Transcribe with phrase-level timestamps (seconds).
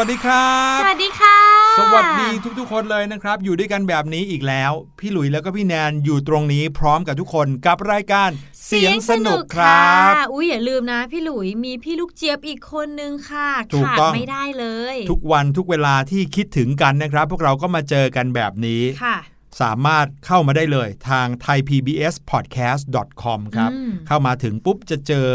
[0.00, 1.38] วัสดีครับ สวัสดีค่ะ
[1.78, 8.30] สวัสดีทุกๆ คนเลยนะครับ อยู่ด้วยกันแบบนี้อีกแล้ว พี่หลุยแล้วก็พี่แนนอยู่ตรงนี้พร้อมกับทุกคนกับรายการ
[8.66, 19.16] เสียงสนุกครับะอุ้ยอย่าลืมนะ พี่หลุยมีพี่ลูกเจี๊ยบอีกคนนึงค่ะถูกขาดต้องไม่ได้เลย ทุกวันทุกเวลาที่คิดถึงกันนะครับ พวกเราก็มาเจอกันแบบนี้ค่ะ
[19.62, 25.26] สามารถเข้ามาได้เลยทาง thaipbspodcast.com ครับอืมเข้ามาถึงปุ๊บจะเจอ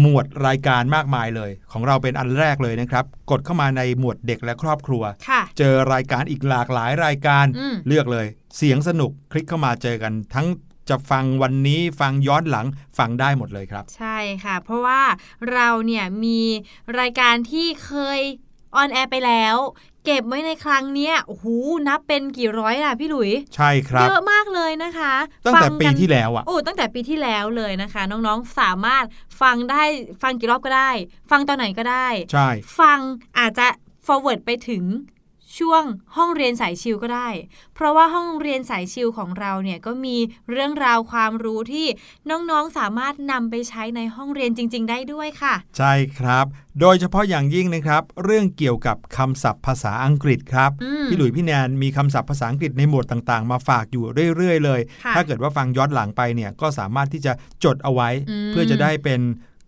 [0.00, 8.26] หมวดรายการมากมายเลย ของเราเป็นอันแรกเลยนะครับ กดเข้ามาในหมวดเด็กและครอบครัวค่ะเจอรายการอีกหลากหลายรายการอืมเลือกเลย
[8.56, 10.46] เสียงสนุกคลิกเข้ามาเจอกันทั้ง
[10.88, 12.66] จะฟังวันนี้ฟังย้อนหลัง
[12.98, 15.02] ฟังได้หมดเลยครับ ใช่ค่ะ เพราะว่า
[15.52, 16.40] เราเนี่ยมี
[17.00, 18.20] รายการที่เคย
[18.76, 19.56] on air ไปแล้ว
[20.04, 21.46] เก็บไว้ในครั้งเนี้ยโอ้โห
[21.88, 25.14] นับเป็นกี่ร้อยล่ะพี่หลุย ใช่ครับเยอะมากเลยนะคะ
[25.46, 29.04] ตั้งแต่ฟัปีกันที่แล้วอะโอ้ตั้งแต่ปีที่แล้วเลยนะคะ น้องๆสามารถ
[29.40, 29.82] ฟังได้
[30.22, 30.90] ฟังกี่รอบก็ได้
[31.30, 32.48] ฟังตอนไหนก็ได้ ใช่
[32.80, 32.98] ฟัง
[33.38, 33.66] อาจจะ
[34.06, 34.84] forward ไปถึง
[35.58, 35.82] ช่วง
[36.16, 37.28] ห้องเรียนสายชิลก็ได้
[37.74, 40.16] เพราะว่าห้องเรียนสายชิลของเราเนี่ยก็มี
[40.50, 41.86] เรื่องราวความรู้ที่
[42.30, 46.46] น้องๆสามารถนำไปใช้ในห้องเรียนจริง ๆ ได้ด้วยค่ะ ใช่ครับ
[46.80, 54.04] โดยเฉพาะอย่างยิ่งนะครับ เรื่องเกี่ยวกับคำศัพท์ภาษาอังกฤษครับอืมพี่หลุยพี่แนนมีคำศัพท์ภาษาอังกฤษในหมวดต่างๆ มาฝากอยู่
[54.36, 57.32] เรื่อยๆ เลยค่ะถ้าเกิดว่าฟังย้อนหลังไปเนี่ยก็สามารถที่จะ
[57.64, 59.20] จดเอาไว้อืมเพื่อจะได้เป็น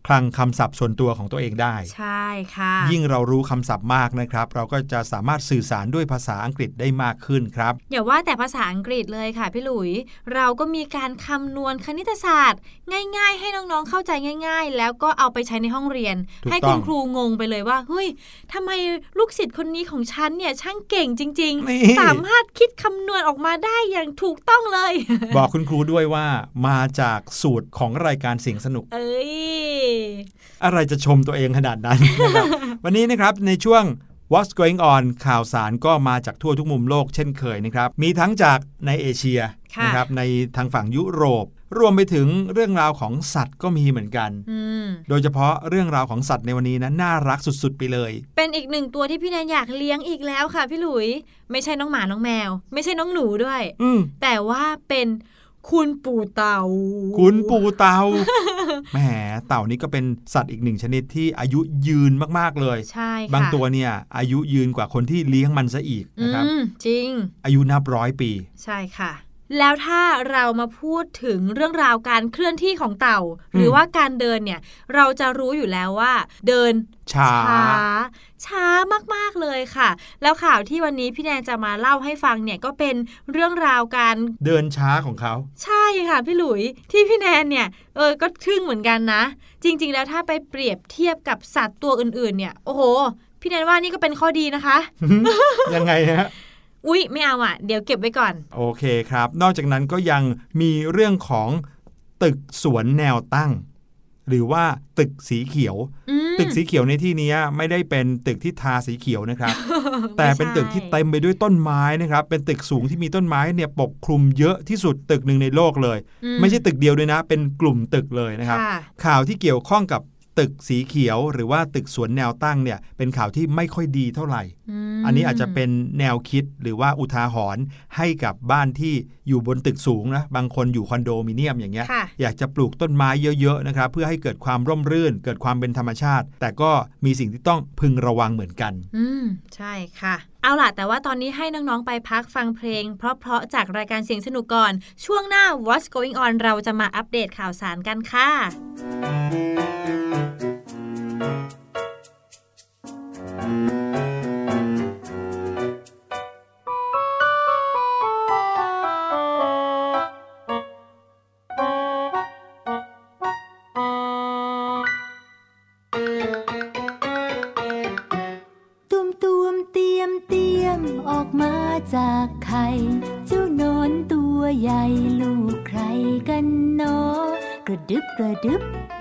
[0.06, 2.26] คลังคำศัพท์ส่วนตัวของตัวเองได้ ใช่
[2.56, 9.90] ค่ะ ยิ่งเรารู้คำศัพท์มากนะครับ เราก็จะสามารถสื่อสารด้วยภาษาอังกฤษได้มากขึ้นครับ อย่าว่าแต่ภาษาอังกฤษเลยค่ะพี่หลุย
[10.34, 12.60] เราก็มีการคำนวณคณิตศาสตร์
[13.16, 14.12] ง่าย ๆ ให้น้องๆเข้าใจ
[14.46, 18.06] ง่าย ๆ แล้วก็เอาไปใช้ในห้องเรียนถูกให้ต้คุองณครูงงไปเลยว่าเฮ้ย
[18.52, 18.70] ทำไม
[19.18, 24.92] ลูกศิษย์คนนี้ของฉันเนี่ยช่างเก่งจริงนี่ๆสามารถคิดคำนวณออกมาได้อย่างถูกต้องเลย
[25.36, 26.26] บอกคุณครูด้วยว่า
[26.66, 29.32] มาจากสูตรของรายการเสียงสนุก เอ้ย
[30.64, 32.46] อะไรจะชมตัวเองขนาดนั้นนะครับ
[32.84, 33.84] วันนี้นะครับในช่วง
[34.32, 39.40] What's Going On ข่าวสารก็มาจากทั่วทุกมุมโลกเช่นเคยนะครับ มีทั้งจากในเอเชีย
[39.74, 40.22] ค่ะนะครับใน
[40.56, 41.46] ทางฝั่งยุโรป
[41.78, 51.08] รวมไปถึงเรื่องราวของสัตว์ก็มีเหมือนกันอืมโดยเฉพาะเรื่องราวของสัตว์ในวันนี้นะน่ารักสุดๆไปเลย เป็นอีกหนึ่งตัวที่พี่แนนอยากเลี้ยงอีกแล้วค่ะพี่หลุย
[51.50, 55.06] ไม่ใช่น้องหมาน้องแมว ไม่ใช่น้องหนูด้วยอืมแต่ว่าเป็น
[55.70, 56.60] คุณปู่เต่า
[57.18, 58.00] คุณปูเต่า
[58.92, 58.98] แหม
[59.48, 60.04] เต่านี่ก็เป็น
[60.34, 67.08] สัตว์อีกหนึ่งชนิดที่อายุยืนมากๆเลย ใช่ค่ะบางตัวเนี่ย อายุยืนกว่าคนที่เลี้ยงมันซะอีกอืนะครับมจริง
[67.44, 68.30] อายุนับร้อยปี
[68.64, 69.12] ใช่ค่ะ
[69.58, 73.20] แล้วถ้าเรามาพูดถึงเรื่องราวการเคลื่อนที่ของเต่า
[73.54, 74.60] หรือว่าการเดินเนี่ย
[74.94, 76.12] เราจะรู้อยู่แล้วว่า
[76.48, 76.72] เดิน
[77.12, 77.32] ช้า
[78.44, 78.66] ช้า
[79.14, 79.88] มากๆเลยค่ะ
[80.22, 82.94] แล้วข่าวที่วันนี้พี่แนนจะมาเล่าให้ฟังเนี่ยก็เป็น
[83.32, 84.16] เรื่องราวการ
[84.46, 85.34] เดินช้าของเขา
[85.64, 86.62] ใช่ค่ะพี่หลุย
[86.92, 87.66] ที่พี่แนนเนี่ย
[87.96, 89.22] เออก็ทึ่งเหมือนกันนะ
[89.64, 92.82] จริง ๆ แล้วถ้าไปเปรียบเทียบกับสัตว์ตัวอื่นๆ เนี่ยโอ้โห
[93.40, 94.76] พี่แนนว่านี่ก็เป็นข้อดีนะคะ
[95.74, 96.26] ยังไงฮะ
[96.88, 100.22] อุ๊ย ไม่เอาอะ เดี๋ยวเก็บไว้ก่อน โอเคครับ นอกจากนั้นก็ยัง
[100.60, 101.48] มีเรื่องของ
[102.22, 103.52] ตึกสวนแนวตั้ง
[104.28, 104.64] หรือว่า
[104.98, 105.76] ตึกสีเขียว
[106.10, 109.54] อืมตึกสีเขียวในที่นี้ไม่ได้เป็นตึกที่ทาสีเขียวนะครับ
[110.18, 120.02] แต่เป็นตึกที่ไม่ใช่เต็มไปด้วยต้นไม้นะครับ เป็นตึกสูงที่มีต้นไม้เนี่ยปกคลุมเยอะที่สุดตึกหนึ่งในโลกเลยอืไม่ใช่ตึกเดียวด้วยนะ เป็นกลุ่มตึกเลยนะครับค่ะข่าวที่เกี่ยวข้องกับ
[120.38, 124.42] ตึกสีเขียวหรือว่าตึกสวนแนวตั้งเนี่ยเป็นข่าวที่ไม่ค่อยดีเท่าไหร่
[124.96, 127.64] มอันนี้อาจจะเป็นแนวคิดหรือว่าอุทาหรณ์
[127.96, 128.94] ให้กับบ้านที่
[129.28, 133.08] อยู่บนตึกสูงนะบางคนอยู่คอนโดมิเนียมอย่างเงี้ยค่ะอยากจะปลูกต้นไม้
[133.40, 136.70] เยอะๆนะครับเพื่อให้เกิดความร่มรื่น เกิดความเป็นธรรมชาติ แต่ก็
[137.04, 139.24] มีสิ่งที่ต้องพึงระวังเหมือนกัน อืม
[139.56, 140.16] ใช่ค่ะ
[140.46, 144.72] เอาล่ะ แต่ว่าตอนนี้ให้น้อง ๆ ไปพักฟังเพลง เพราะ ๆ จากรายการเสียงสนุกก่อน
[145.04, 148.30] ช่วงหน้า What's Going On เราจะมาอัปเดตข่าวสารกันค่ะ
[153.40, 153.85] ตุ
[178.18, 178.95] ก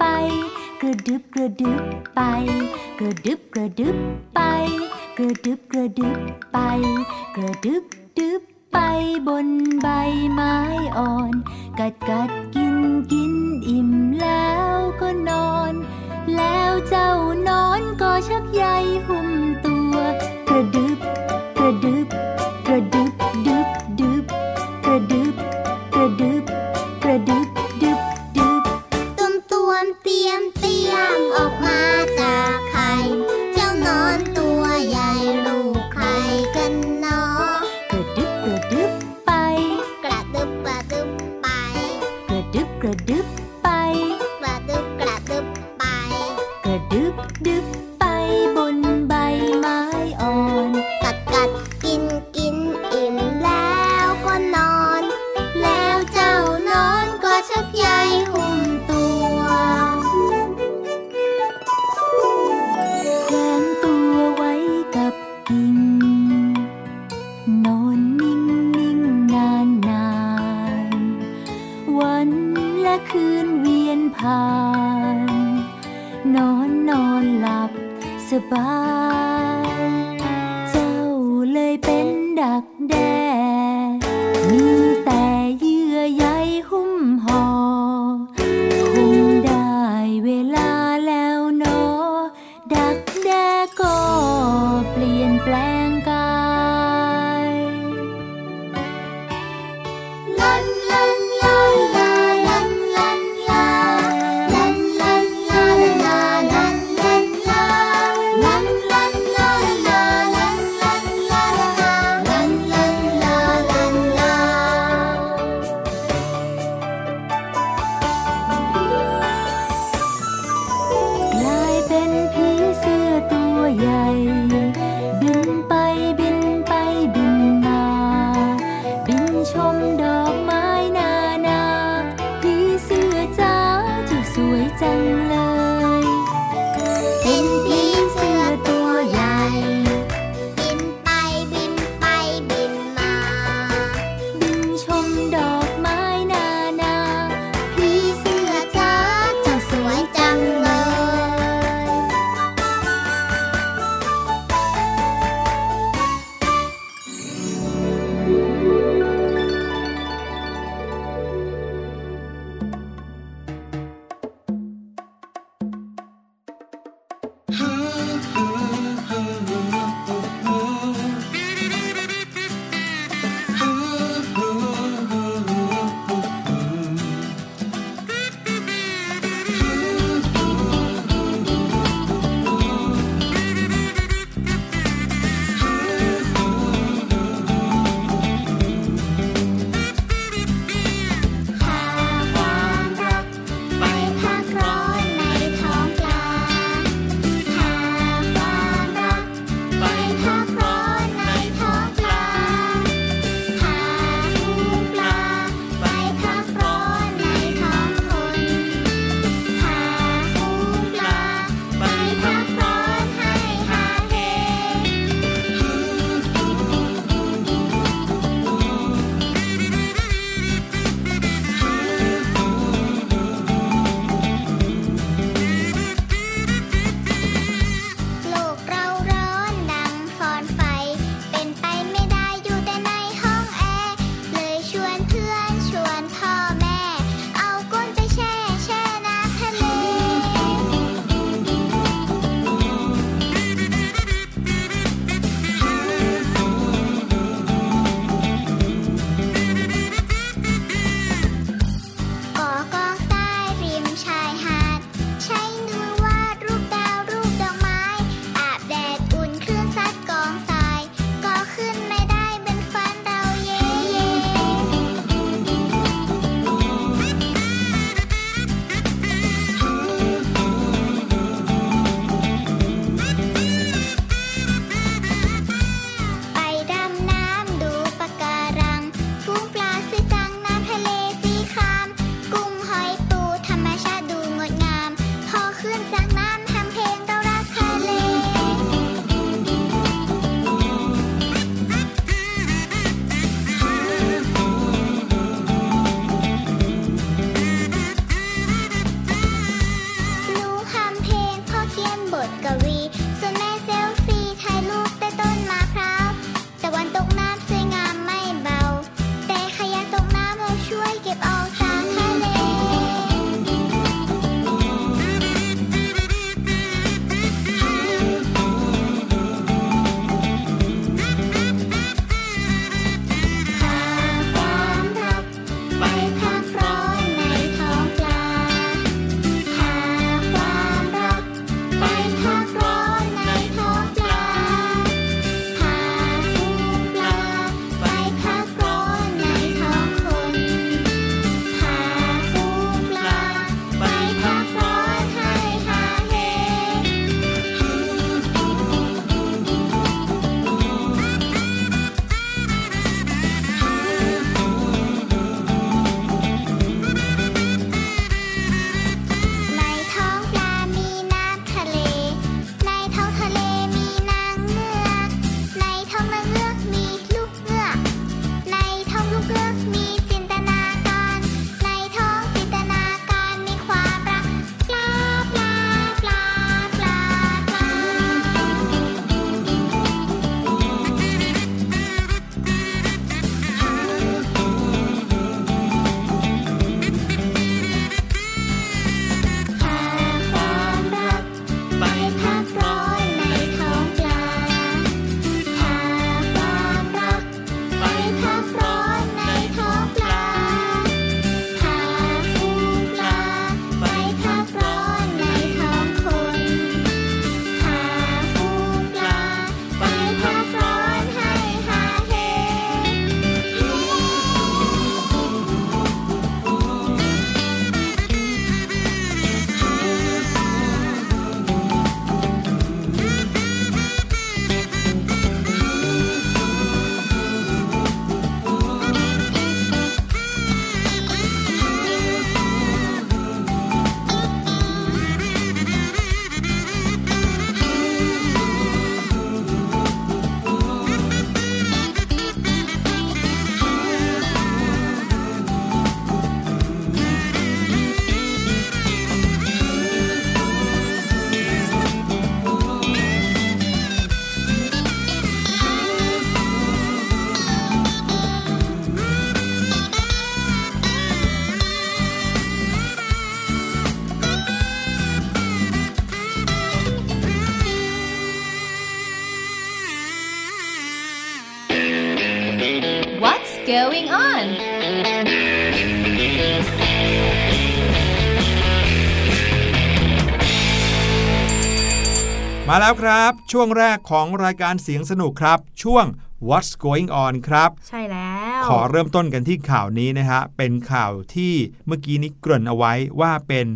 [482.78, 486.06] มาแล้วครับ ช่วงแรกของรายการเสียงสนุกครับ ช่วง
[486.48, 491.54] What's Going On ครับ ใช่แล้ว ขอเริ่มต้นกันที่ข่าวนี้นะฮะ เป็นข่าวที่
[491.88, 493.68] เมื่อกี้นี้เกริ่นเอาไว้ว่าเป็น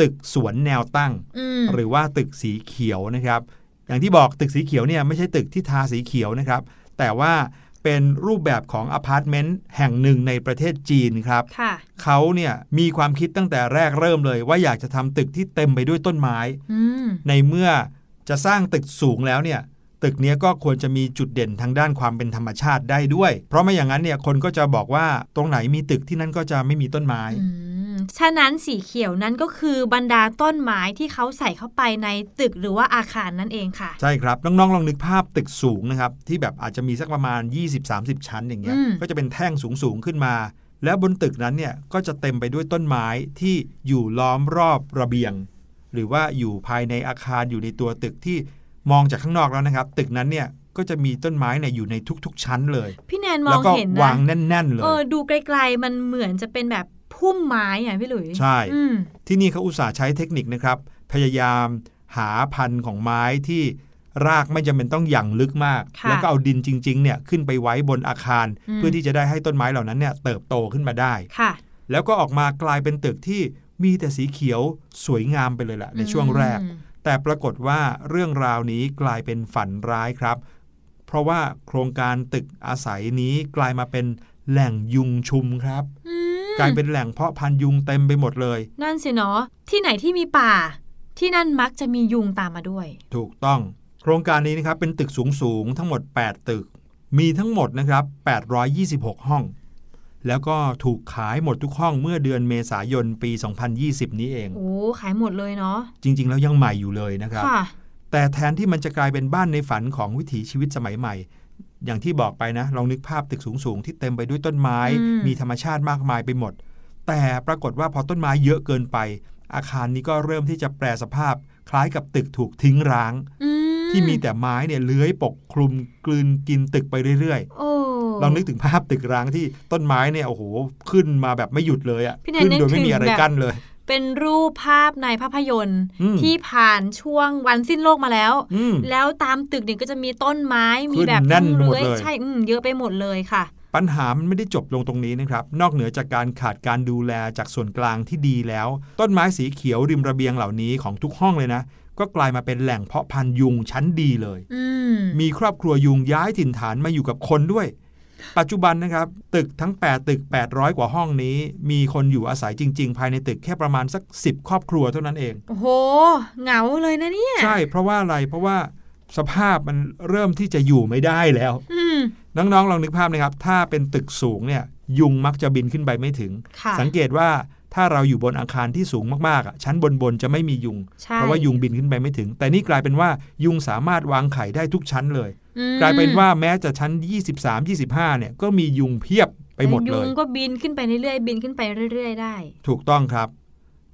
[0.00, 3.40] ตึกสวนแนวตั้งอืมหรือว่าตึกสีเขียวนะครับ
[3.86, 6.62] อย่างที่บอกตึกสีเขียวเนี่ยไม่ใช่ตึกที่ทาสีเขียวนะครับ
[6.98, 7.32] แต่ว่า
[7.82, 16.38] เป็นรูปแบบของอพาร์ตเมนต์แห่งหนึ่งในประเทศจีนครับค่ะเขาเนี่ยมีความคิดตั้งแต่แรกเริ่มเลย ว่าอยากจะทำตึกที่เต็มไปด้วยต้นไม้
[16.72, 17.70] อืมในเมื่อ
[18.30, 19.60] จะสร้างตึกสูงแล้วเนี่ย
[20.04, 27.48] ตึกเนี้ยก็ควรจะมีจุดเด่นทางด้านความเป็นธรรมชาติได้ด้วย เพราะไม่อย่างนั้นเนี่ยคนก็จะบอกว่าตรงไหนมีตึกที่นั่นก็จะไม่มีต้นไม้อื
[27.92, 32.08] มฉะนั้นสีเขียวนั้นก็คือบรรดาต้นไม้ที่เขาใส่เข้าไปใน
[32.40, 37.40] ตึกหรือว่าอาคารนั่นเองค่ะ ใช่ครับ น้องๆลองนึกภาพตึกสูงนะครับ ที่แบบอาจจะมีสักประมาณ
[37.84, 40.34] 20-30 ชั้นอย่างเงี้ยอืมก็จะเป็นแท่งสูงๆขึ้นมา
[40.84, 43.06] แล้วบนตึกนั้นเนี่ยก็จะเต็มไปด้วยต้นไม้
[43.40, 43.54] ที่
[43.86, 45.32] อยู่ล้อมรอบระเบียง
[45.92, 48.38] หรือว่าอยู่ภายในอาคารอยู่ในตัวตึกที่
[48.90, 58.94] มองจากข้างนอกแล้วนะครับ ตึกนั้นเนี่ยก็จะมีต้นไม้เนี่ยอยู่ในทุก ๆ ชั้นเลย พี่แนนมแล้อวงก็เห็นวานะงแน่น ๆ เลเออยดูไกลๆมันเหมือนจะเป็นแบบพุ่มไม้อะพี่หลุยใช่อืม
[59.26, 60.78] ที่นี่เขาอุตส่าห์ใช้เทคนิคนะครับ
[61.12, 61.66] พยายาม
[62.16, 63.62] หาพันธุ์ของไม้ที่
[64.26, 71.52] รากไม่จำเป็นต้องหยั่งลึกมากค่ะแล้วก็เอาดินจริงๆเนี่ยขึ้นไปไว้บนอาคารอืมเพื่อที่จะได้ให้ต้นไม้เหล่านั้นเนี่ยเติบโตขึ้นมาได้ค่ะ
[71.90, 73.42] แล้วก็ออกมากลายเป็นตึกที่
[73.82, 74.60] มีแต่สีเขียว
[75.06, 80.36] สวยงามไปเลยแหละในช่วงแรกอืมแต่ปรากฏว่าเรื่องราวนี้กลายเป็นฝันร้ายครับ
[81.06, 84.06] เพราะว่าโครงการตึกอาศัยนี้กลายมาเป็น
[84.50, 86.16] แหล่งยุงชุมครับอื
[86.46, 89.40] มกลายเป็นแหล่งเพาะพันธุ์ยุงเต็มไปหมดเลย นั่นสิเนาะ
[89.70, 90.52] ที่ไหนที่มีป่า
[91.18, 93.60] ที่นั่นมักจะมียุงตามมาด้วย ถูกต้อง
[94.02, 96.64] โครงการนี้นะครับเป็นตึกสูงสูงๆทั้งหมด 8 ตึก
[97.18, 98.04] มีทั้งหมดนะครับ
[98.66, 99.44] 826 ห้อง
[100.26, 103.30] แล้วก็ถูกขายหมดทุกห้องเมื่อเดือนเมษายนปี
[103.76, 107.62] 2020 นี้เอง โอ้ ขายหมดเลยเนาะ จริง ๆ แล้วยังใหม่อยู่เลยนะครับค่ะ
[108.12, 111.14] แต่แทนที่มันจะกลายเป็นบ้านในฝันของวิถีชีวิตสมัยใหม่
[111.84, 116.52] อย่างที่บอกไปนะ ลองนึกภาพตึกสูง ๆ ที่เต็มไปด้วยต้นไม้อืมมีธรรมชาติมากมายไปหมด
[117.08, 118.98] แต่ปรากฏว่าพอต้นไม้เยอะเกินไป
[119.54, 121.34] อาคารนี้ก็เริ่มที่จะแปรสภาพ
[121.70, 125.72] คล้ายกับตึกถูกทิ้งร้างอืมที่มีแต่ไม้เนี่ยเลื้อยปกคลุม
[126.06, 127.79] กลืนกินตึกไปเรื่อยโอ้ๆ
[128.22, 130.42] ลองนึกถึงภาพตึกร้างที่ต้นไม้เนี่ยโอ้โห
[130.90, 133.54] ขึ้นมาแบบไม่หยุดเลยอะพี่แนนขึ้นนึกโดยไม่ถึงมีอะไรแบบกั้นเลย
[133.88, 148.68] เป็นรูปภาพในภาพยนตร์อืมที่ผ่านช่วงวันสิ้นโลกมาแล้วอืมแล้วตามตึกเนี่ยก็จะมีต้นไม้มีขึ้นแบบแน่นทั้งหมดเลื้อยเลยใช่อืมเยอะไปหมดเลยค่ะ ปัญหามันไม่ได้จบลงตรงนี้นะครับ นอกเหนือจากการขาดการดูแลจากส่วนกลางที่ดีแล้ว
[149.00, 151.62] ต้นไม้สีเขียวริมระเบียงเหล่านี้ของทุกห้องเลยนะ
[151.98, 157.66] ก็กลายมาเป็นแหล่งเพาะพันธุ์ยุงชั้นดีเลยอืมมีครอบครัวยุงย้ายถิ่นฐานมาอยู่กับคนด้วย
[158.38, 161.36] ปัจจุบันนะครับ ตึกทั้ง 8 ตึก 800 กว่าห้องนี้
[161.70, 165.66] มีคนอยู่อาศัยจริง ๆ ภายในตึกแค่ประมาณสัก 10 ครอบครัวเท่านั้นเองโอ้โห
[166.42, 168.56] เหงาเลยนะเนี่ย ใช่เพราะว่าอะไรเพราะว่า
[169.18, 169.76] สภาพมัน
[170.10, 171.98] เริ่มที่จะอยู่ไม่ได้แล้วอืม
[172.36, 174.64] น้องๆลองนึกภาพนะครับ ถ้าเป็นตึกสูงเนี่ย
[174.98, 177.30] ยุงมักจะบินขึ้นไปไม่ถึงค่ะสังเกตว่า
[177.74, 183.08] ถ้าเราอยู่บนอาคารที่สูงมากๆอะชั้นบนๆจะไม่มียุงใช่เพราะว่ายุงบินขึ้นไปไม่ถึง แต่นี่กลายเป็นว่า
[183.44, 185.49] ยุงสามารถวางไข่ได้ทุกชั้นเลยอืม
[185.80, 186.92] กลายเป็นว่าแม้จะชั้น
[187.36, 191.60] 23 25 เนี่ยก็มียุงเพียบไปหมดเลยุยงก็บินขึ้นไปเรื่อยๆ บินขึ้นไป
[191.92, 192.34] เรื่อยๆ ได้
[192.68, 193.28] ถูกต้องครับ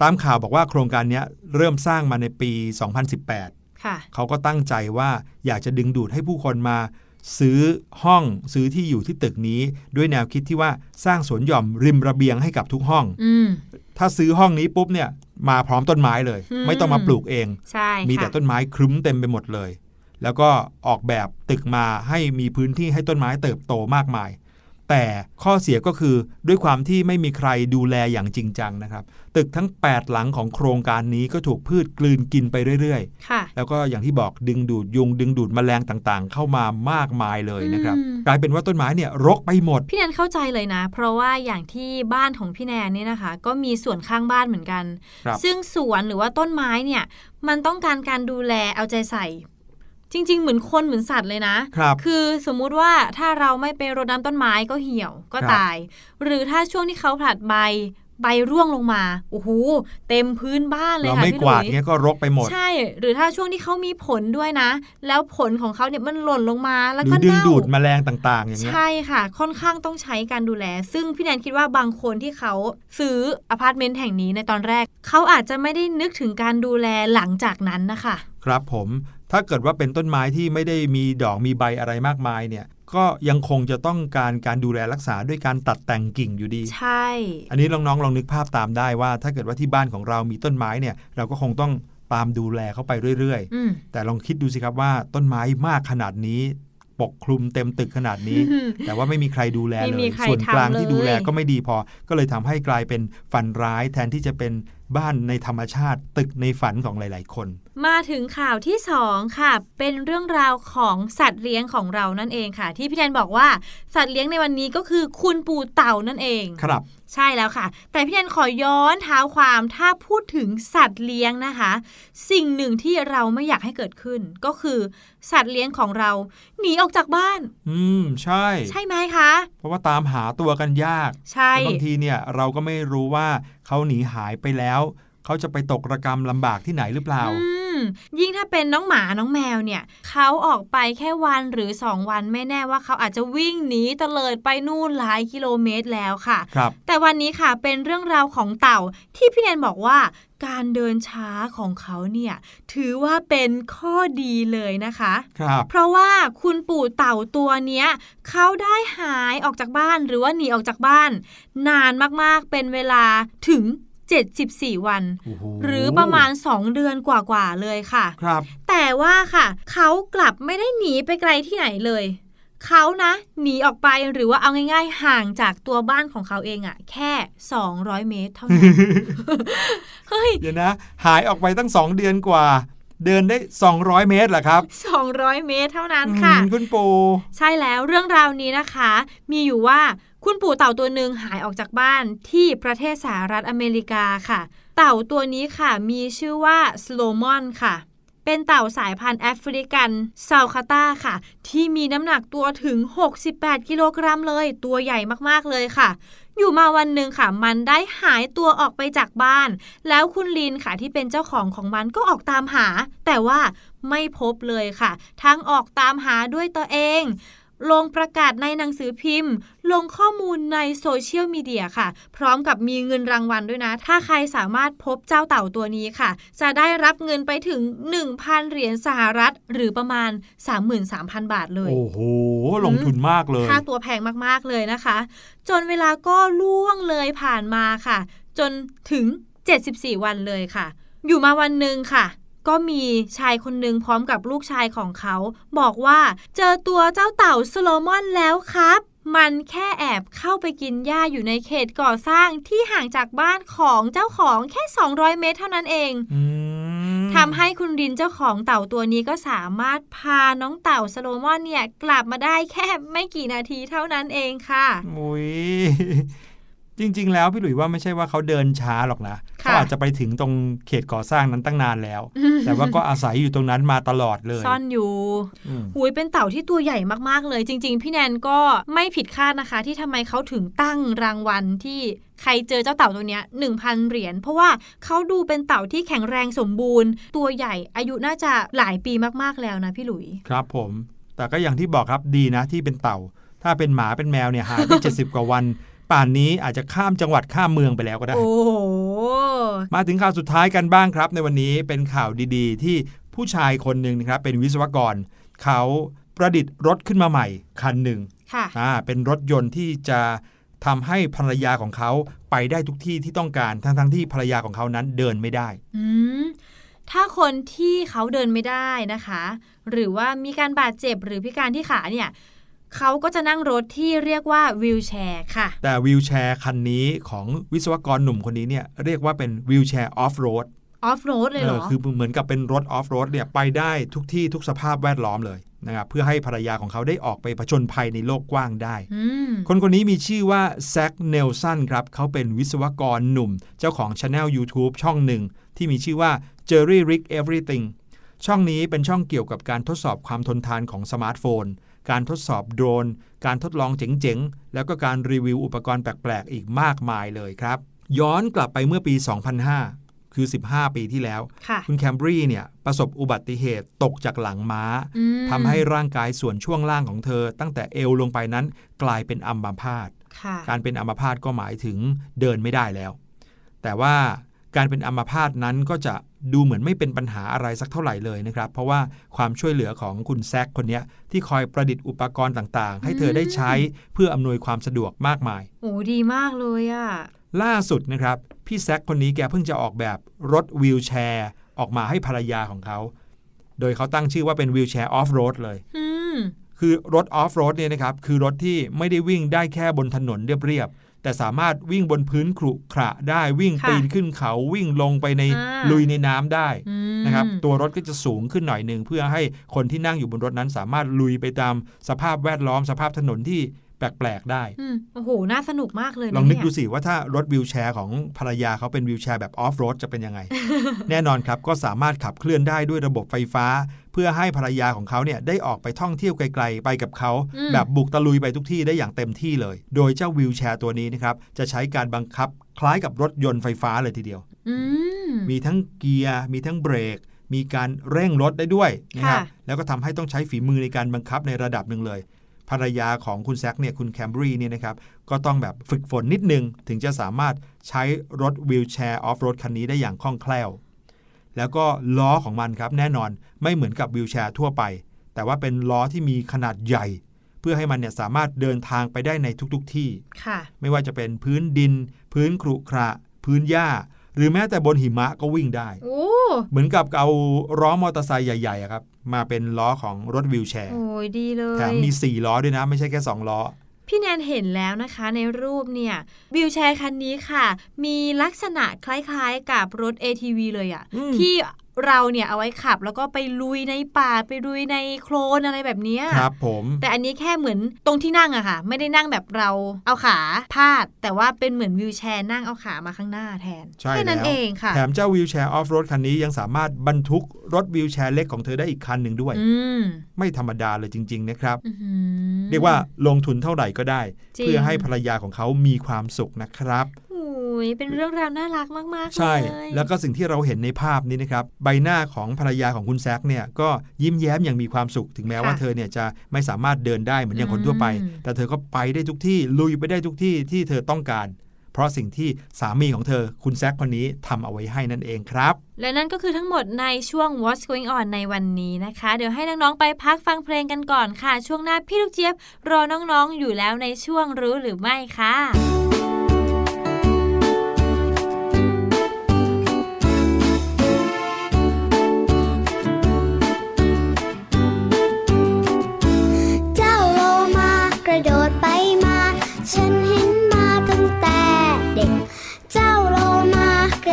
[0.03, 1.25] ตามข่าวบอกว่าโครงการเนี้ย
[1.57, 2.51] เริ่มสร้างมาในปี
[3.17, 5.11] 2018 ค่ะ เขาก็ตั้งใจว่า
[5.47, 6.79] อยากจะดึงดูดให้ผู้คนมา
[7.39, 7.59] ซื้อ
[8.03, 8.25] ห้อง
[8.55, 9.61] ซื้อที่อยู่ที่ตึกนี้
[9.97, 10.71] ด้วยแนวคิดที่ว่า
[11.05, 13.49] สร้างสวนหย่อมริมระเบียงให้กับทุกห้องอืม
[13.99, 15.09] ถ้าซื้อห้องนี้ปุ๊บเนี่ย
[15.49, 19.71] มาพร้อมต้นไม้เลยอืมไม่ต้องมาปลูกเองใช่มีค่ะแต่ต้นไม้ครึ้มเต็มไปหมดเลย
[20.23, 20.49] แล้วก็
[20.87, 24.31] ออกแบบตึกมาให้มีพื้นที่ให้ต้นไม้เติบโตมากมาย
[24.93, 25.05] แต่
[25.43, 26.17] ข้อเสียก็คือ
[26.49, 29.05] ด้วยความที่ไม่มีใครดูแลอย่างจริงจังนะครับ
[29.37, 44.85] ตึกทั้ง 8 หลังของโครงการนี้ก็ถูกพืชกลืนกินไปเรื่อยค่ะๆแล้วก็อย่างที่บอกดึงดูดยุง ดึงดูดแมลงต่างๆ เข้ามามากมายเลยนะครับอืมกลายเป็นว่าต้นไม้เนี่ยรกไปหมด พี่แนนเข้าใจเลยนะ เพราะว่าอย่างที่บ้านของพี่แนนเนี่ยนะคะ ก็มีสวนข้างบ้านเหมือนกัน
[45.27, 47.03] ครับซึ่งสวนหรือว่าต้นไม้เนี่ย
[47.49, 49.27] มันต้องการการดูแลเอาใจใส่
[50.13, 55.77] จริง ๆ เหมือนคนเหมือนสัตว์เลยนะครับ คือสมมุติว่าถ้าเราไม่ไปรดน้ำต้นไม้ก็เหี่ยวก็ครับ ตาย
[56.23, 57.55] หรือถ้าช่วงที่เขาผลัดใบ
[58.23, 59.49] ใบร่วงลงมาโอ้โห
[60.09, 64.71] เต็มพื้นบ้านเลยเราค่ะไม่พี่กวาดหลุย เงี้ยก็รกไปหมด ใช่ หรือถ้าช่วงที่เขามีผลด้วยนะ
[65.07, 72.53] แล้วผลของเขาเนี่ยมันหล่นลงมาแล้วหรืก็อดึงเน่าดูดแมลงต่างๆ อย่างเงี้ย ใช่ค่ะ ค่อนข้างต้องใช้การดูแล ซึ่งพี่แนนคิดว่าบางคนที่เขา
[72.99, 73.17] ซื้อ
[73.51, 78.89] อพาร์ตเมนต์แห่งนี้ในตอนแรก เขาอาจจะไม่ได้นึกถึงการดูแลหลังจากนั้นนะคะ ครับผม
[79.33, 87.07] ถ้าเกิดว่าเป็นต้นไม้ที่ไม่ได้มีดอกมีใบอะไรมากมายเนี่ยก็ยังคงจะต้องการการดูแลรักษาด้วยการตัดแต่งกิ่งอยู่ดี ใช่
[87.51, 91.73] อันนี้น้องๆลองนึกภาพตามได้ว่า ถ้าเกิดว่าที่บ้านของเรามีต้นไม้เนี่ย เราก็คงต้อง
[92.13, 96.43] ตามดูแลเขาไปเรื่อยอืมๆแต่ลองคิดดูสิครับว่าต้นไม้มากขนาดนี้
[97.01, 98.41] ปกคลุมเต็มตึกขนาดนี้
[98.87, 101.77] แต่ว่าไม่มีใครดูแลไม่เลมียใครส่วนกลางทำเลยที่ดูแลก็ไม่ดีพอ
[102.09, 103.01] ก็เลยทำให้กลายเป็น
[103.33, 104.53] ฝันร้ายแทนที่จะเป็น
[104.97, 107.49] บ้านในธรรมชาติตึกในฝันของหลาย ๆ คน
[107.87, 113.49] มาถึงข่าวที่สองค่ะ เป็นเรื่องราวของสัตว์เลี้ยงของเรานั่นเองค่ะ ที่พี่แทนบอกว่า
[113.95, 116.83] สัตว์เลี้ยงในวันนี้ก็คือคุณปู่เต่านั่นเอง ครับ
[117.15, 121.73] ใช่แล้วค่ะ แต่พี่แทนขอย้อนเท้าความถ้าพูดถึงสัตว์เลี้ยงนะคะ
[122.31, 124.79] สิ่งหนึ่งที่เราไม่อยากให้เกิดขึ้น ก็คือ
[125.31, 126.11] สัตว์เลี้ยงของเรา
[126.61, 133.29] หนีออกจากบ้าน อืมใช่ ใช่ไหมคะ เพราะว่าตามหาตัวกันยาก ใช่แล้วบางทีเนี่ยเราก็ไม่รู้ว่า
[133.67, 134.81] เขาหนีหายไปแล้ว
[135.25, 137.66] เขาจะไปตกระกรรมลำบากที่ไหนหรือเปล่า อืม
[138.19, 148.79] ยิ่งถ้าเป็นน้องหมาน้องแมวเนี่ยเขาออกไปแค่วันหรือ 2 วันไม่แน่ว่าเขาอาจจะวิ่งหนีเตลิดไปนู่นหลายกิโลเมตรแล้วค่ะครับแต่วันนี้ค่ะเป็นเรื่องราวของเต่า
[149.17, 149.99] ที่พี่แนนบอกว่า
[150.47, 152.35] การเดินช้าของเขาเนี่ย
[152.73, 156.11] ถือว่าเป็นข้อดีเลยนะคะครับเพราะว่า
[156.43, 157.89] คุณปู่เต่าตัวเนี้ย
[158.29, 161.11] เขาได้หายออกจากบ้านหรือว่าหนีออกจากบ้าน
[161.69, 163.05] นานมากๆเป็นเวลา
[163.49, 163.65] ถึง
[164.15, 172.05] 74 วันโอ้โหหรือประมาณ 2 เดือนกว่าๆเลยค่ะครับ แต่ว่าค่ะ เขากลับไม่ได้หนีไปไกลที่ไหนเลย
[172.67, 177.13] เขานะหนีออกไปหรือว่าเอาง่ายๆ ห่างจากตัวบ้านของเขาเองอะแค่
[177.61, 178.75] 200 เมตรเท่านั้น
[180.11, 180.71] เฮ้ยเดี๋ยวนะ
[181.05, 182.47] หายออกไปตั้งสองเดือนกว่า
[183.05, 183.37] เดินได้
[183.73, 184.63] 200 เมตรเหรอครับ
[185.05, 186.85] 200 เมตรเท่านั้นค่ะอืมคุณปู
[187.37, 188.93] ใช่แล้วเรื่องราวนี้นะคะ
[189.31, 189.81] มีอยู่ว่า
[190.29, 194.41] คุณปู่เต่าตัวหนึ่งหายออกจากบ้านที่ประเทศสหรัฐอเมริกาค่ะ
[194.77, 197.75] เต่าตัวนี้ค่ะมีชื่อว่าสโลมอนค่ะ
[198.25, 199.91] เป็นเต่าสายพันธุ์แอฟริกัน
[200.29, 201.15] ซาคาตาค่ะ
[201.49, 202.79] ที่มีน้ำหนักตัวถึง
[203.23, 205.89] 68 กิโลกรัมเลย ตัวใหญ่มากๆเลยค่ะ
[206.37, 209.49] อยู่มาวันหนึ่งค่ะ มันได้หายตัวออกไปจากบ้าน
[209.89, 212.67] แล้วคุณลินค่ะที่เป็นเจ้าของของมันก็ออกตามหา
[213.07, 213.41] แต่ว่า
[213.89, 217.03] ไม่พบเลยค่ะ ทั้งออกตามหาด้วยตัวเอง
[217.71, 219.35] ลงประกาศในหนังสือพิมพ์
[219.73, 227.61] ลงข้อมูลในโซเชียลมีเดียค่ะ พร้อมกับมีเงินรางวัลด้วยนะ ถ้าใครสามารถพบเจ้าเต่าตัวนี้ค่ะ จะได้รับเงินไปถึง
[228.07, 230.11] 1,000 เหรียญสหรัฐ หรือประมาณ
[230.73, 231.99] 33,000 บาทเลย โอ้โห
[232.67, 234.97] ลงทุนมากเลย ค่าตัวแพงมากๆเลยนะคะ
[235.49, 237.99] จนเวลาก็ล่วงเลยผ่านมาค่ะ
[238.39, 238.51] จน
[238.93, 239.05] ถึง
[239.57, 240.67] 74 วันเลยค่ะ
[241.07, 242.05] อยู่มาวันหนึ่งค่ะ
[242.49, 242.83] ก็มี
[243.19, 245.17] ชายคนหนึ่งพร้อมกับลูกชายของเขา
[245.59, 246.01] บอกว่า
[246.37, 248.81] เจอตัวเจ้าเต่าสโลมอนแล้วครับ
[249.17, 256.23] มันแค่แอบเข้าไปกินหญ้าอยู่ในเขตก่อสร้างที่ห่างจากบ้านของเจ้าของแค่ 200 เมตรเท่านั้นเองอื
[257.03, 265.27] มทำให้คุณรินเจ้าของเต่าตัวนี้ก็สามารถพาน้องเต่าสโลมอนเนี่ย กลับมาได้แค่ไม่กี่นาทีเท่านั้นเองค่ะโอ้ย
[266.79, 270.33] จริง ๆ แล้วพี่หลุยว่าไม่ใช่ว่าเขาเดินช้าหรอกนะค่ะเขาอาจจะไปถึงตรง
[270.67, 272.03] เขตก่อสร้างนั้นตั้งนานแล้ว
[272.45, 274.93] แต่ว่าก็อาศัยอยู่ตรงนั้นมาตลอดเลยซ่อนอยู่
[275.49, 278.39] อืมหุยเป็นเต่าที่ตัวใหญ่มากๆเลย จริง ๆ พี่แนนก็
[278.75, 281.81] ไม่ผิดคาดนะคะ ที่ทำไมเขาถึงตั้งรางวัลที่
[282.23, 283.23] ใครเจอเจ้าเต่าตัวเนี้ย
[283.57, 284.49] 1,000 เหรียญเพราะว่า
[284.85, 290.71] เขาดูเป็นเต่าที่แข็งแรงสมบูรณ์ ตัวใหญ่อายุน่าจะหลายปีมากๆแล้วนะพี่หลุย ครับผม
[291.17, 292.99] แต่ก็อย่างที่บอกครับดีนะที่เป็นเต่า
[293.43, 295.45] ถ้าเป็นหมาเป็นแมวเนี่ยหายไป70กว่าวัน
[295.91, 298.53] ป่านนี้อาจจะข้ามจังหวัดข้ามเมืองไปแล้วก็ได้ โอ้โห
[299.75, 302.77] มาถึงข่าวสุดท้ายกันบ้างครับ ในวันนี้เป็นข่าวดีๆ ที่
[303.15, 304.95] ผู้ชายคนหนึ่งนะครับเป็นวิศวกร
[305.43, 305.61] เขา
[306.17, 307.27] ประดิษฐ์รถขึ้นมาใหม่
[307.63, 308.01] คันหนึ่ง
[308.33, 310.01] ค่ะอ่าเป็นรถยนต์ที่จะ
[310.67, 311.91] ทำให้ภรรยาของเขา
[312.31, 315.87] ไปได้ทุกที่ที่ต้องการทั้งๆที่ภรรยาของเขานั้นเดินไม่ได้ อื
[316.23, 316.25] ม
[316.91, 319.23] ถ้าคนที่เขาเดินไม่ได้นะคะ
[319.71, 322.09] หรือว่ามีการบาดเจ็บหรือพิการที่ขาเนี่ย
[322.77, 330.47] เขาก็จะนั่งรถที่เรียกว่าวิวแชร์ค่ะ แต่วิวแชร์คันนี้ของวิศวกรหนุ่มคนนี้เนี่ยเรียกว่าเป็นวิวแชร์ออฟโรด
[330.85, 345.23] ออฟโรดเลยเหรอคือเหมือนกับเป็นรถออฟโรดเนี่ยไปได้ทุกที่ทุกสภาพแวดล้อมเลยนะครับเพื่อให้ภรรยาของเขาได้ออกไปผจญภัยในโลกกว้างได้อืมคนคนนี้มีชื่อว่าแซคเนลสันครับ เขาเป็นวิศวกรหนุ่ม เจ้าของช anel YouTube ช่องหนึ่ง
[345.57, 346.13] ที่มีชื่อว่า
[346.49, 347.65] Jerry Rig Everything
[348.27, 351.47] ช่องนี้เป็นช่องเกี่ยวกับการทดสอบความทนทานของสมาร์ทโฟน
[351.91, 352.87] การทดสอบโดรน
[353.27, 357.59] การทดลองเจ๋งๆ แล้วก็การรีวิวอุปกรณ์แปลกๆ อีกมากมายเลยครับ
[357.99, 364.65] ย้อนกลับไปเมื่อปี 2005 คือ 15 ปีที่แล้วค่ะคุณแคมบรีเนี่ยประสบอุบัติเหตุตกจากหลังม้า
[364.97, 368.45] อืมทำให้ร่างกายส่วนช่วงล่างของเธอ ตั้งแต่เอวลงไปนั้น
[368.83, 369.89] กลายเป็นอัมพาต
[370.21, 371.79] ค่ะการเป็นอัมพาตก็หมายถึง
[372.21, 372.93] เดินไม่ได้แล้ว
[373.63, 373.95] แต่ว่า
[374.57, 375.95] การเป็นอัมพาตนั้นก็จะ
[376.35, 378.81] ดูเหมือนไม่เป็นปัญหาอะไรสักเท่าไหร่เลยนะครับ เพราะว่า
[379.17, 383.53] ความช่วยเหลือของคุณแซคคนเนี้ยที่คอยประดิษฐ์อุปกรณ์ต่างๆ ให้เธอได้ใช้
[383.95, 386.89] เพื่ออำนวยความสะดวกมากมาย โอ้ดีมากเลยอะ่ะ
[387.43, 389.99] ล่าสุดนะครับ พี่แซคคนนี้แกเพิ่งจะออกแบบ
[390.33, 392.79] รถวีลแชร์ออกมาให้ภรรยาของเขา
[393.61, 396.17] โดยเขาตั้งชื่อว่าเป็นวีลแชร์ออฟโรดเลยอืม
[396.61, 409.23] คือรถออฟโรดเนี่ยนะครับคือรถที่ไม่ได้วิ่งได้แค่บนถนนเรียบๆ แต่สามารถวิ่งบนพื้นขรุขระได้วิ่งค่ะปีนขึ้นเขาวิ่งลงไปในอ่าลุยในน้ำได้อืมนะครับตัวรถก็จะสูงขึ้นหน่อยหนึ่งเพื่อให้
[409.55, 411.55] คนที่นั่งอยู่บนรถนั้นสามารถลุยไปตาม
[411.89, 413.41] สภาพแวดล้อมสภาพถนนที่
[413.79, 420.21] แปลกๆได้อืมโอ้โห น่าสนุกมากเลยะลองนึกเยดูสิว่าถ้ารถวิวแชร์ของภรรยาเขาเป็นวิวแชร์แบบออฟโรดจะเป็นยังไง
[420.91, 423.47] แน่นอนครับก็สามารถขับเคลื่อนได้ด้วยระบบไฟฟ้า
[423.93, 434.57] เพื่อให้ภรรยาของเขาเนี่ยได้ออกไปท่องเที่ยวไกลๆ ไปกับเขาอืมแบบบุกตะลุยไปทุกที่ได้อย่างเต็มที่เลย โดยเจ้าวิวแชร์ตัวนี้นะครับจะใช้การบังคับคล้ายกับรถยนต์ไฟฟ้าเลยทีเดียวอื
[435.09, 436.99] มมีทั้งเกียร์มีทั้งเบรก
[437.35, 442.01] มีการเร่งรถได้ด้วยนะครับค่ะแล้วก็ทำให้ต้องใช้ฝีมือในการบังคับในระดับหนึ่งเลย
[442.51, 444.77] ภรรยาของคุณแซคเนี่ยคุณแคมบรีเนี่ยนะครับ
[445.11, 447.35] ก็ต้องแบบฝึกฝนนิดนึง ถึงจะสามารถ
[447.69, 447.83] ใช้
[448.23, 450.49] รถวีลแชร์ออฟโรดคันนี้ได้อย่างคล่องแคล่ว
[451.37, 451.65] แล้วก็
[451.99, 453.11] ล้อของมันครับแน่นอน
[453.43, 454.63] ไม่เหมือนกับวีลแชร์ทั่วไป
[455.15, 456.87] แต่ว่าเป็นล้อที่มีขนาดใหญ่
[457.41, 459.91] เพื่อให้มันเนี่ยสามารถเดินทางไปได้ในทุกๆที่
[460.25, 461.73] ค่ะไม่ว่าจะเป็นพื้นดิน
[462.13, 462.89] พื้นครุขระ
[463.25, 463.69] พื้นหญ้า
[464.17, 466.01] หรือแม้แต่บนหิมะก็วิ่งได้โอ้
[466.51, 467.09] เหมือนกับเอา
[467.61, 473.41] ล้อมอเตอร์ไซค์ใหญ่ๆอะครับมาเป็นล้อของรถวิวแชร์โอ้ยดีเลยแถมมี 4 ล้อด้วยนะ ไม่ใช่แค่ 2 ล้อ
[473.89, 475.97] พี่แนนเห็นแล้วนะคะในรูปเนี่ย
[476.35, 477.47] วิวแชร์คันนี้ค่ะ
[477.85, 481.35] มีลักษณะคล้ายๆกับรถ ATV เลยอะอืมที่
[481.87, 489.51] เราเนี่ยเอาไว้ขับ แล้วก็ไปลุยในป่าไปลุยในโคลนอะไรแบบเนี้ยครับผมแต่อันนี้แค่เหมือนตรงที่นั่งอะค่ะ ไม่ได้นั่งแบบเรา
[489.87, 490.19] เอาขา
[490.55, 499.81] พาด แต่ว่าเป็นเหมือนวิวแชร์นั่งเอาขามาข้างหน้าแทนใช่แค่นั้นแล้วเองค่ะแถมเจ้าวิวแชร์ออฟโรดคันนี้ยังสามารถบรรทุกรถวิวแชร์เล็กของเธอได้อีกคันหนึ่งด้วยอืม
[500.19, 501.93] ไม่ธรรมดาเลยจริง ๆ นะครับอื้อหื
[502.43, 504.03] อเรียกว่าลงทุนเท่าไหร่ก็ได้
[504.39, 507.06] จริงเพื่อให้ภรรยาของเขามีความสุขนะครับโอ้
[507.65, 513.69] ยเป็นเรื่องราวน่ารักมากๆใช่เลยแล้วก็สิ่งที่เราเห็นในภาพนี้นะครับ ใบหน้าของภรรยาของคุณแซคเนี่ยก็
[514.03, 517.87] ยิ้มแย้มอย่างมีความสุข ถึงแม้ว่าเธอเนี่ยจะไม่สามารถเดินได้เหมือนอย่างคนทั่วไป
[518.23, 521.29] แต่เธอก็ไปได้ทุกที่ลุยไปได้ทุกที่ที่เธอต้องการ
[521.73, 522.29] เพราะสิ่งที่
[522.61, 532.35] สามีของเธอคุณแซคคนนี้ทำเอาไว้ให้นั่นเองครับ และนั่นก็คือทั้งหมดในช่วง What's Going On ในวันนี้นะคะ เดี๋ยวให้น้อง ๆ ไปพักฟังเพลงกันก่อนค่ะ ช่วงหน้าพี่ลูกเจี๊ยบ
[532.71, 535.37] รอน้อง ๆ อยู่แล้วในช่วงรู้หรือไม่ค่ะ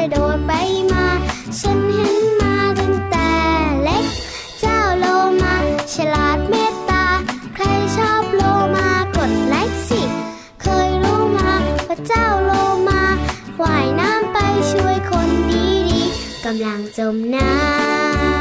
[0.04, 0.54] ระโดดไป
[0.92, 1.08] มา
[1.60, 3.30] ฉันเห็นมาตั้งแต่
[3.84, 4.06] เล็ก
[4.60, 5.06] เจ้าโล
[5.42, 5.56] มา
[5.94, 7.06] ฉลาดเมตตา
[7.56, 7.64] ใคร
[7.98, 8.42] ชอบโล
[8.76, 10.02] มากดไลค์สิ
[10.62, 11.52] เคยรู้มา
[11.88, 12.52] ว่าเจ้าโล
[12.90, 13.04] มา
[13.62, 14.38] ว่ายน้ำไป
[14.72, 18.33] ช่วยคนดีๆกำลังจมน้ำ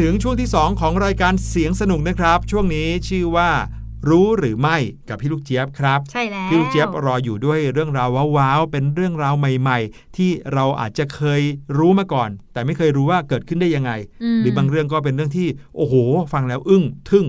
[0.00, 3.50] ถึงช่วงที่ 2 ของรายการเสียงสนุกนะครับ ช่วงนี้ชื่อว่า
[4.08, 4.76] รู้หรือไม่
[5.08, 11.42] กับพี่ลูกเจี๊ยบครับ ใช่แล้วพี่ลูกเจี๊ยบรออยู่ด้วยเรื่องราวว้าวๆเป็นเรื่องราวใหม่ ๆ ที่เราอาจจะเคย
[11.78, 13.92] รู้มาก่อน แต่ไม่เคยรู้ว่าเกิดขึ้นได้ยังไง
[14.36, 15.94] มหรือบางเรื่องก็เป็นเรื่องที่โอ้โห
[16.32, 17.26] ฟังแล้วอึ้งทึ่ง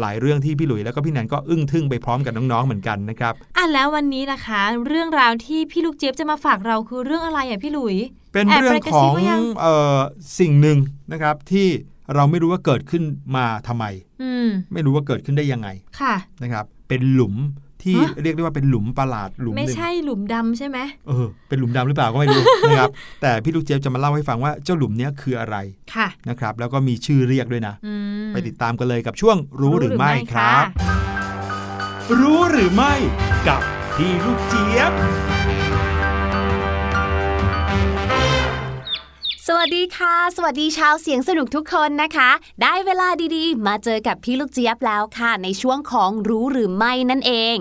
[0.00, 7.96] หลายเรื่องที่พี่หลุยแล้วก็พี่แนนก็อึ้งทึ่งไปพร้อมกับน้องๆเหมือนกันนะครับอะแล้ววันนี้นะคะ เรื่องราวที่พี่ลูกเจี๊ยบจะมาฝากเราคือเรื่องอะไรอะพี่หลุย
[8.32, 9.66] เป็นแอบเรื่องไปกระขซิอบงว่ายังเอ
[9.96, 9.98] อ
[10.38, 10.78] สิ่งหนึ่ง
[11.12, 11.66] นะครับที่
[12.14, 13.02] เราไม่รู้ว่าเกิดขึ้น
[13.36, 13.84] มาทำไม
[14.22, 15.68] อืมไม่รู้ว่าเกิดขึ้นได้ยังไง
[16.00, 17.36] ค่ะนะครับ เป็นหลุม
[17.82, 20.78] ที่ฮะเรียกได้ว่าเป็นหลุมประหลาดหลุมหไม่นึ่งใช่หลุมดำใช่ไหม
[21.08, 22.90] เออเป็นหลุมดำหรือเปล่าก็ไม่รู้นะครับ
[23.22, 25.56] แต่พี่ลูกเจี๊ยบจะมาเล่าให้ฟังว่าเจ้าหลุมเนี้ยคืออะไร
[25.94, 27.94] ค่ะนะครับ แล้วก็มีชื่อเรียกด้วยนะอื
[28.26, 30.64] มไปติดตามกันเลยกับช่วงรู้หรือไม่คะรับ
[32.20, 32.94] รู้หรือไม่
[33.48, 33.60] กับ
[33.96, 34.92] พี่ลูกเจี๊ยบ
[39.58, 42.30] วัสดีค่ะ สวัสดีชาวเสียงสนุกทุกคนนะคะ
[42.62, 47.56] ได้เวลาดีๆ มาเจอกับพี่ลูกเจี๊ยบแล้วค่ะ ในช่วงของรู้หรือไม่นั่นเอง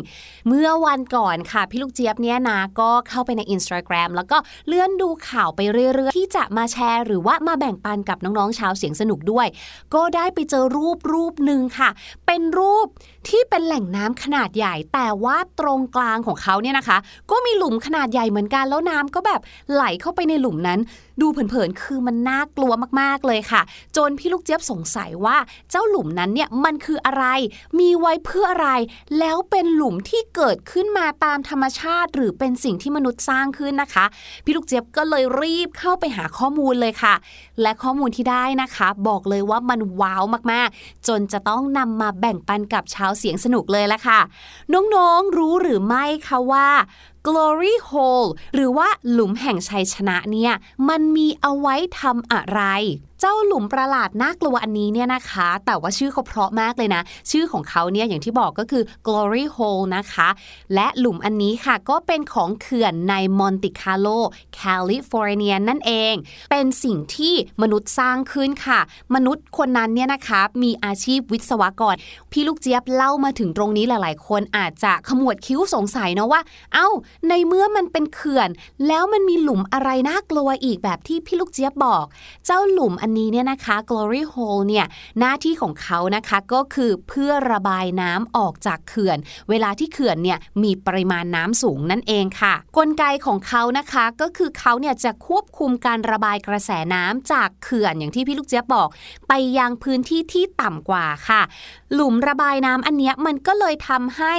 [0.48, 4.38] เมื่อวันก่อนค่ะ พี่ลูกเจี๊ยบเนี่ยนะก็เข้าไปใน Instagram แล้วก็
[4.68, 9.48] เลื่อนดูข่าวไปเรื่อยๆ ที่จะมาแชร์ หรือว่ามาแบ่งปันกับน้องๆชาวเสียงสนุกด้วย
[9.94, 11.90] ก็ได้ไปเจอรูปรูปหนึ่งค่ะ
[12.26, 12.88] เป็นรูป
[13.28, 16.98] ที่เป็นแหล่งน้ำขนาดใหญ่ แต่ว่าตรงกลางของเขาเนี่ยนะคะ
[17.32, 19.42] ก็มีหลุมขนาดใหญ่เหมือนกันแล้วน้ำก็แบบ
[19.74, 20.80] ไหลเข้าไปในหลุมนั้น
[21.22, 23.62] ดูเผินๆคือมันน่ากลัวมากๆเลยค่ะ
[23.98, 25.38] จนพี่ลูกเจี๊ยบสงสัยว่า
[25.70, 27.26] เจ้าหลุมนั้นเนี่ยมันคืออะไร
[27.80, 28.70] มีไว้เพื่ออะไร
[29.20, 34.06] แล้วเป็นหลุมที่เกิดขึ้นมาตามธรรมชาติ หรือเป็นสิ่งที่มนุษย์สร้างขึ้นนะคะ
[34.46, 37.14] พี่ลูกเจี๊ยบก็เลยรีบเข้าไปหาข้อมูลเลยค่ะ
[37.62, 44.20] และข้อมูลที่ได้นะคะ บอกเลยว่ามันว้าวมากๆ จนจะต้องนำมาแบ่งปันกับชาวเสียงสนุกเลยละค่ะ
[44.74, 46.68] น้องๆรู้หรือไม่คะว่า
[47.28, 50.54] glory hole หรือว่าหลุมแห่งชัยชนะเนี่ย
[50.90, 52.62] มันมีเอาไว้ทำอะไร
[53.24, 57.02] เจ้าหลุมประหลาดน่ากลัวอันนี้เนี่ยนะคะ แต่ว่าชื่อเขาเพราะมากเลยนะ
[57.32, 60.30] ชื่อของเขาเนี่ยอย่างที่บอกก็คือ glory hole นะคะ
[60.74, 64.08] และหลุมอันนี้ค่ะก็เป็นของเขื่อนในมอนติคาโล
[64.54, 64.60] แค
[64.90, 66.14] ลิฟอร์เนียนั่นเอง
[66.52, 68.80] เป็นสิ่งที่มนุษย์สร้างขึ้นค่ะ
[69.16, 71.96] มนุษย์คนนั้นเนี่ยนะคะมีอาชีพวิศวกร
[72.32, 76.42] พี่ลูกเจี๊ยบเล่ามาถึงตรงนี้หลาย ๆ คนอาจจะขมวดคิ้วสงสัยนะว่า
[76.74, 76.88] เอ้า
[77.30, 78.50] ในเมื่อมันเป็นเขื่อน
[78.88, 82.06] แล้วมันมีหลุมอะไรน่ากลัวอีกแบบที่พี่ลูกเจี๊ยบบอก
[82.48, 84.86] เจ้าหลุมอันนี้เนี่ยนะคะ glory hole เนี่ย
[85.20, 89.18] หน้าที่ของเขานะคะก็คือเพื่อระบายน้ำออกจากเขื่อน
[89.50, 98.90] เวลาที่เขื่อนเนี่ยมีปริมาณน้ำสูงนั่นเองค่ะ กลไกของเขานะคะก็คือเขาเนี่ยจะควบคุมการระบายกระแสน้ำจากเขื่อนอย่างที่พี่ลูกเจี๊ยบบอก
[99.28, 101.42] ไปยังพื้นที่ที่ต่ำกว่าค่ะ
[101.94, 104.36] หลุมระบายน้ำอันเนี้ยมันก็เลยทำให้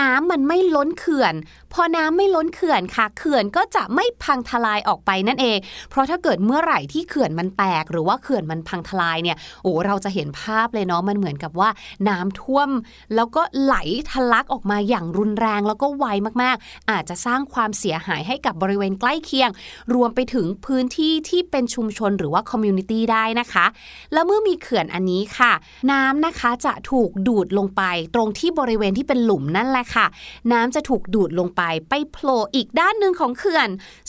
[0.00, 1.34] น้ำมันไม่ล้นเขื่อน
[1.78, 5.58] พอน้ำไม่ล้นเขื่อนค่ะ เขื่อนก็จะไม่พังทลายออกไปนั่นเอง
[5.90, 11.68] เพราะถ้าเกิดเมื่อไหร่ที่เขื่อนมันแตก หรือว่าเขื่อนมันพังทลายเนี่ยโอ้เราจะเห็นภาพเลยเนาะมันเหมือนกับว่า
[12.08, 12.68] น้ำท่วม
[13.14, 13.76] แล้วก็ไหล
[14.10, 16.06] ทะลักออกมาอย่างรุนแรงแล้วก็ไว
[16.42, 19.50] มากๆ อาจจะสร้างความเสียหายให้กับบริเวณใกล้เคียง
[19.94, 23.66] รวมไปถึงพื้นที่ที่เป็นชุมชนหรือว่าคอมมูนิตี้ได้นะคะ
[24.12, 25.52] แล้วเมื่อมีเขื่อนอันนี้ค่ะ
[25.92, 27.82] น้ำนะคะจะถูกดูดลงไป
[28.14, 30.06] ตรงที่บริเวณที่เป็นหลุมนั่นแหละค่ะ
[30.52, 33.68] น้ำจะถูกดูดลงไปไปโผล่อีกด้านหนึ่งของเขื่อน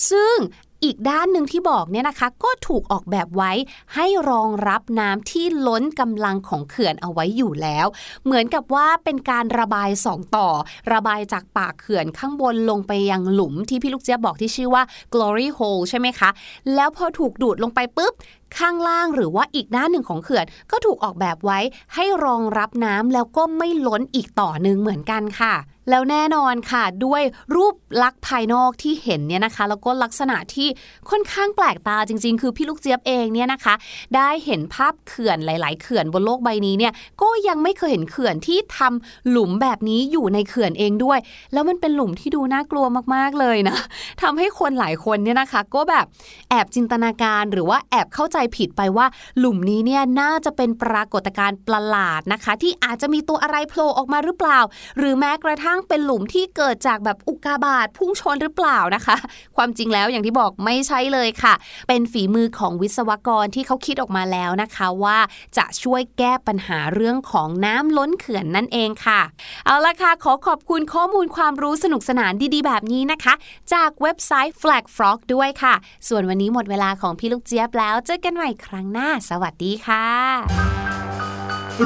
[0.09, 0.37] ซึ่ง
[0.85, 3.51] อีกด้านหนึ่งที่บอกเนี่ยนะคะ ก็ถูกออกแบบไว้
[3.95, 7.87] ให้รองรับน้ำที่ล้นกำลังของเขื่อนเอาไว้อยู่แล้ว
[8.25, 10.49] เหมือนกับว่าเป็นการระบายสองต่อ
[10.93, 14.83] ระบายจากปากเขื่อนข้างบนลงไปยังหลุมที่พี่ลูกเจี๊ยบบอกที่ชื่อว่า
[15.13, 16.29] glory hole ใช่ไหมคะ
[16.75, 18.13] แล้วพอถูกดูดลงไปปุ๊บ
[18.57, 21.59] ข้างล่างหรือว่าอีกด้านหนึ่งของเขื่อน ก็ถูกออกแบบไว้
[21.93, 25.55] ให้รองรับน้ำแล้วก็ไม่ล้นอีกต่อหนึ่งเหมือนกันค่ะ
[25.91, 27.21] แล้วแน่นอนค่ะด้วย
[27.55, 30.67] รูปลักษณ์ภายนอกที่เห็นเนี่ยนะคะ แล้วก็ลักษณะที่
[31.09, 33.73] ค่อนข้างแปลกตาจริง ๆ คือพี่ลูกเจี๊ยบเองเนี่ยนะคะ
[34.15, 41.19] ได้เห็นภาพเขื่อนหลาย ๆ เขื่อนบนโลกใบนี้เนี่ยก็ยังไม่เคยเห็นเขื่อนที่ทำหลุมแบบนี้อยู่ในเขื่อนเองด้วย
[41.53, 42.85] แล้วมันเป็นหลุมที่ดูน่ากลัว
[43.15, 43.77] มากๆเลยนะ
[44.21, 46.05] ทำให้คนหลายคนเนี่ยนะคะ ก็แบบ
[46.49, 49.05] แอบจินตนาการหรือว่าแอบเข้าใจผิดไปว่า
[49.39, 54.59] หลุมนี้เนี่ยน่าจะเป็นปรากฏการณ์ประหลาดนะคะ ที่อาจจะมีตัวอะไรโผล่ออกมาหรือเปล่า
[54.97, 59.15] หรือแม้กระทั่งเป็นหลุมที่เกิดจากแบบอุกกาบาตพุ่งชนหรือเปล่านะคะ
[59.55, 61.53] ความจริงแล้วอย่างที่บอกไม่ใช่เลยค่ะ
[61.87, 65.17] เป็นฝีมือของวิศวกรที่เขาคิดออกมาแล้วนะคะว่า
[65.57, 69.21] จะช่วยแก้ปัญหาเรื่องของน้ำล้นเขื่อนนั่นเองค่ะ
[69.65, 73.33] เอาละค่ะ ขอขอบคุณข้อมูลความรู้สนุกสนานดีๆ แบบนี้นะคะ
[73.73, 75.73] จากเว็บไซต์ Flag Frog ด้วยค่ะ
[76.07, 80.07] ส่วนวันนี้หมดเวลาของพี่ลูกเจี๊ยบแล้วเจอกันใหม่ครั้งหน้า สวัสดีค่ะ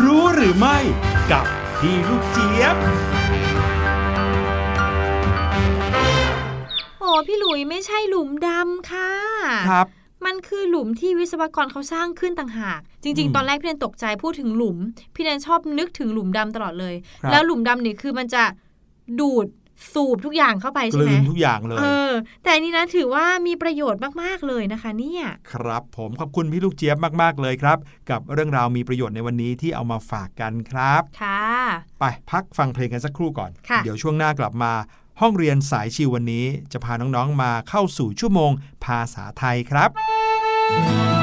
[0.03, 0.77] รู้หรือไม่
[1.31, 1.45] กับ
[1.79, 2.75] พี่ลูกเจี๊ยบ
[6.99, 9.11] โอ้พี่หลุยไม่ใช่หลุมดำค่ะ
[9.69, 9.87] ครับ
[10.25, 14.77] มันคือหลุมที่วิศวกรเขาสร้างขึ้นต่างหาก จริงอืมๆตอนแรกพี่แนนตกใจพูดถึงหลุม
[15.15, 18.43] พี่แนนชอบนึกถึงหลุมดำตลอดเลยครับแล้วหลุมดำเนี่ยคือมันจะ
[19.19, 19.47] ดูด
[19.93, 22.11] สูบทุกอย่างเข้าไปกใช่ไหลืมนทุกอย่างเลยเออ
[22.43, 27.77] แต่อันนี้นะถือว่ามีประโยชน์มากๆเลยนะคะ เนี่ยครับผมขอบคุณพี่ลูกเจี๊ยบมากๆเลยครับ
[28.09, 31.45] กับเรื่องราวมีประโยชน์ในวันนี้ที่เอามาฝากกันครับค่ะ
[31.99, 34.73] ไปพักฟังเพลงกันสักครู่ก่อนค่ะเดี๋ยวช่วงหน้ากลับมา
[35.21, 38.51] ห้องเรียนสายชิววันนี้จะพาน้องๆมาเข้าสู่ชั่วโมง
[38.85, 41.20] ภาษาไทยครับ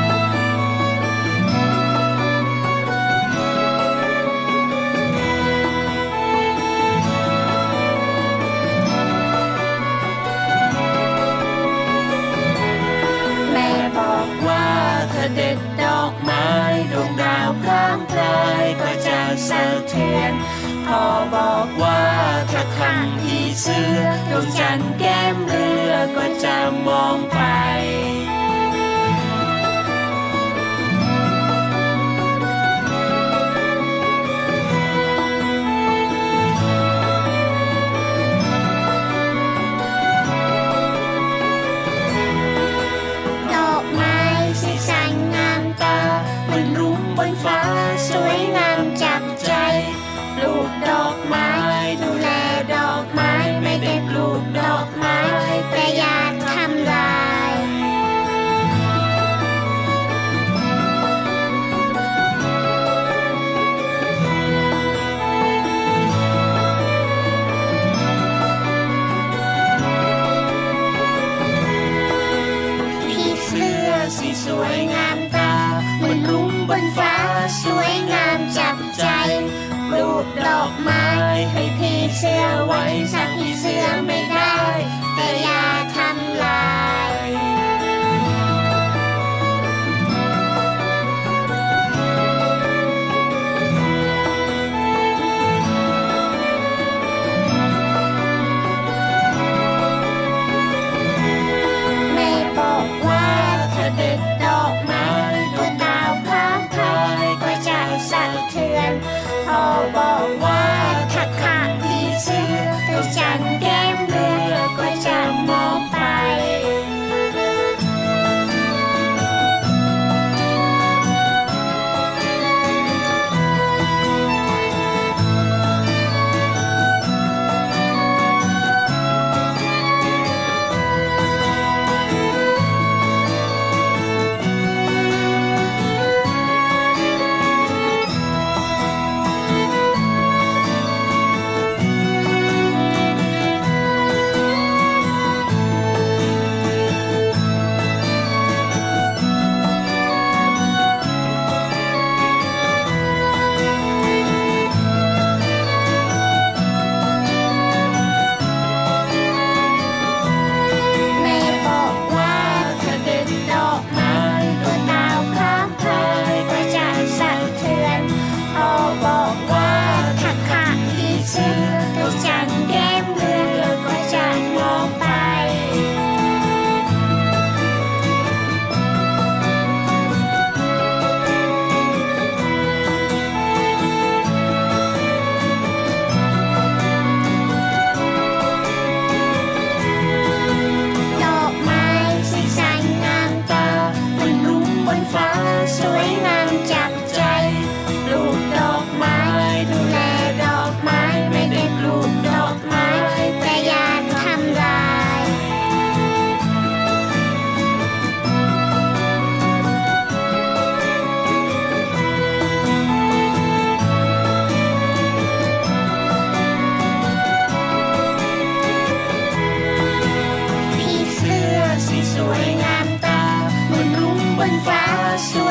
[23.69, 24.01] สือ
[24.31, 26.57] ดวงจันทร์แก้มเรือก็จะ
[26.87, 27.17] มอง
[82.17, 82.83] เสื้อไว้
[83.13, 84.59] สักผีเสื้อไม่ได้
[224.49, 225.48] em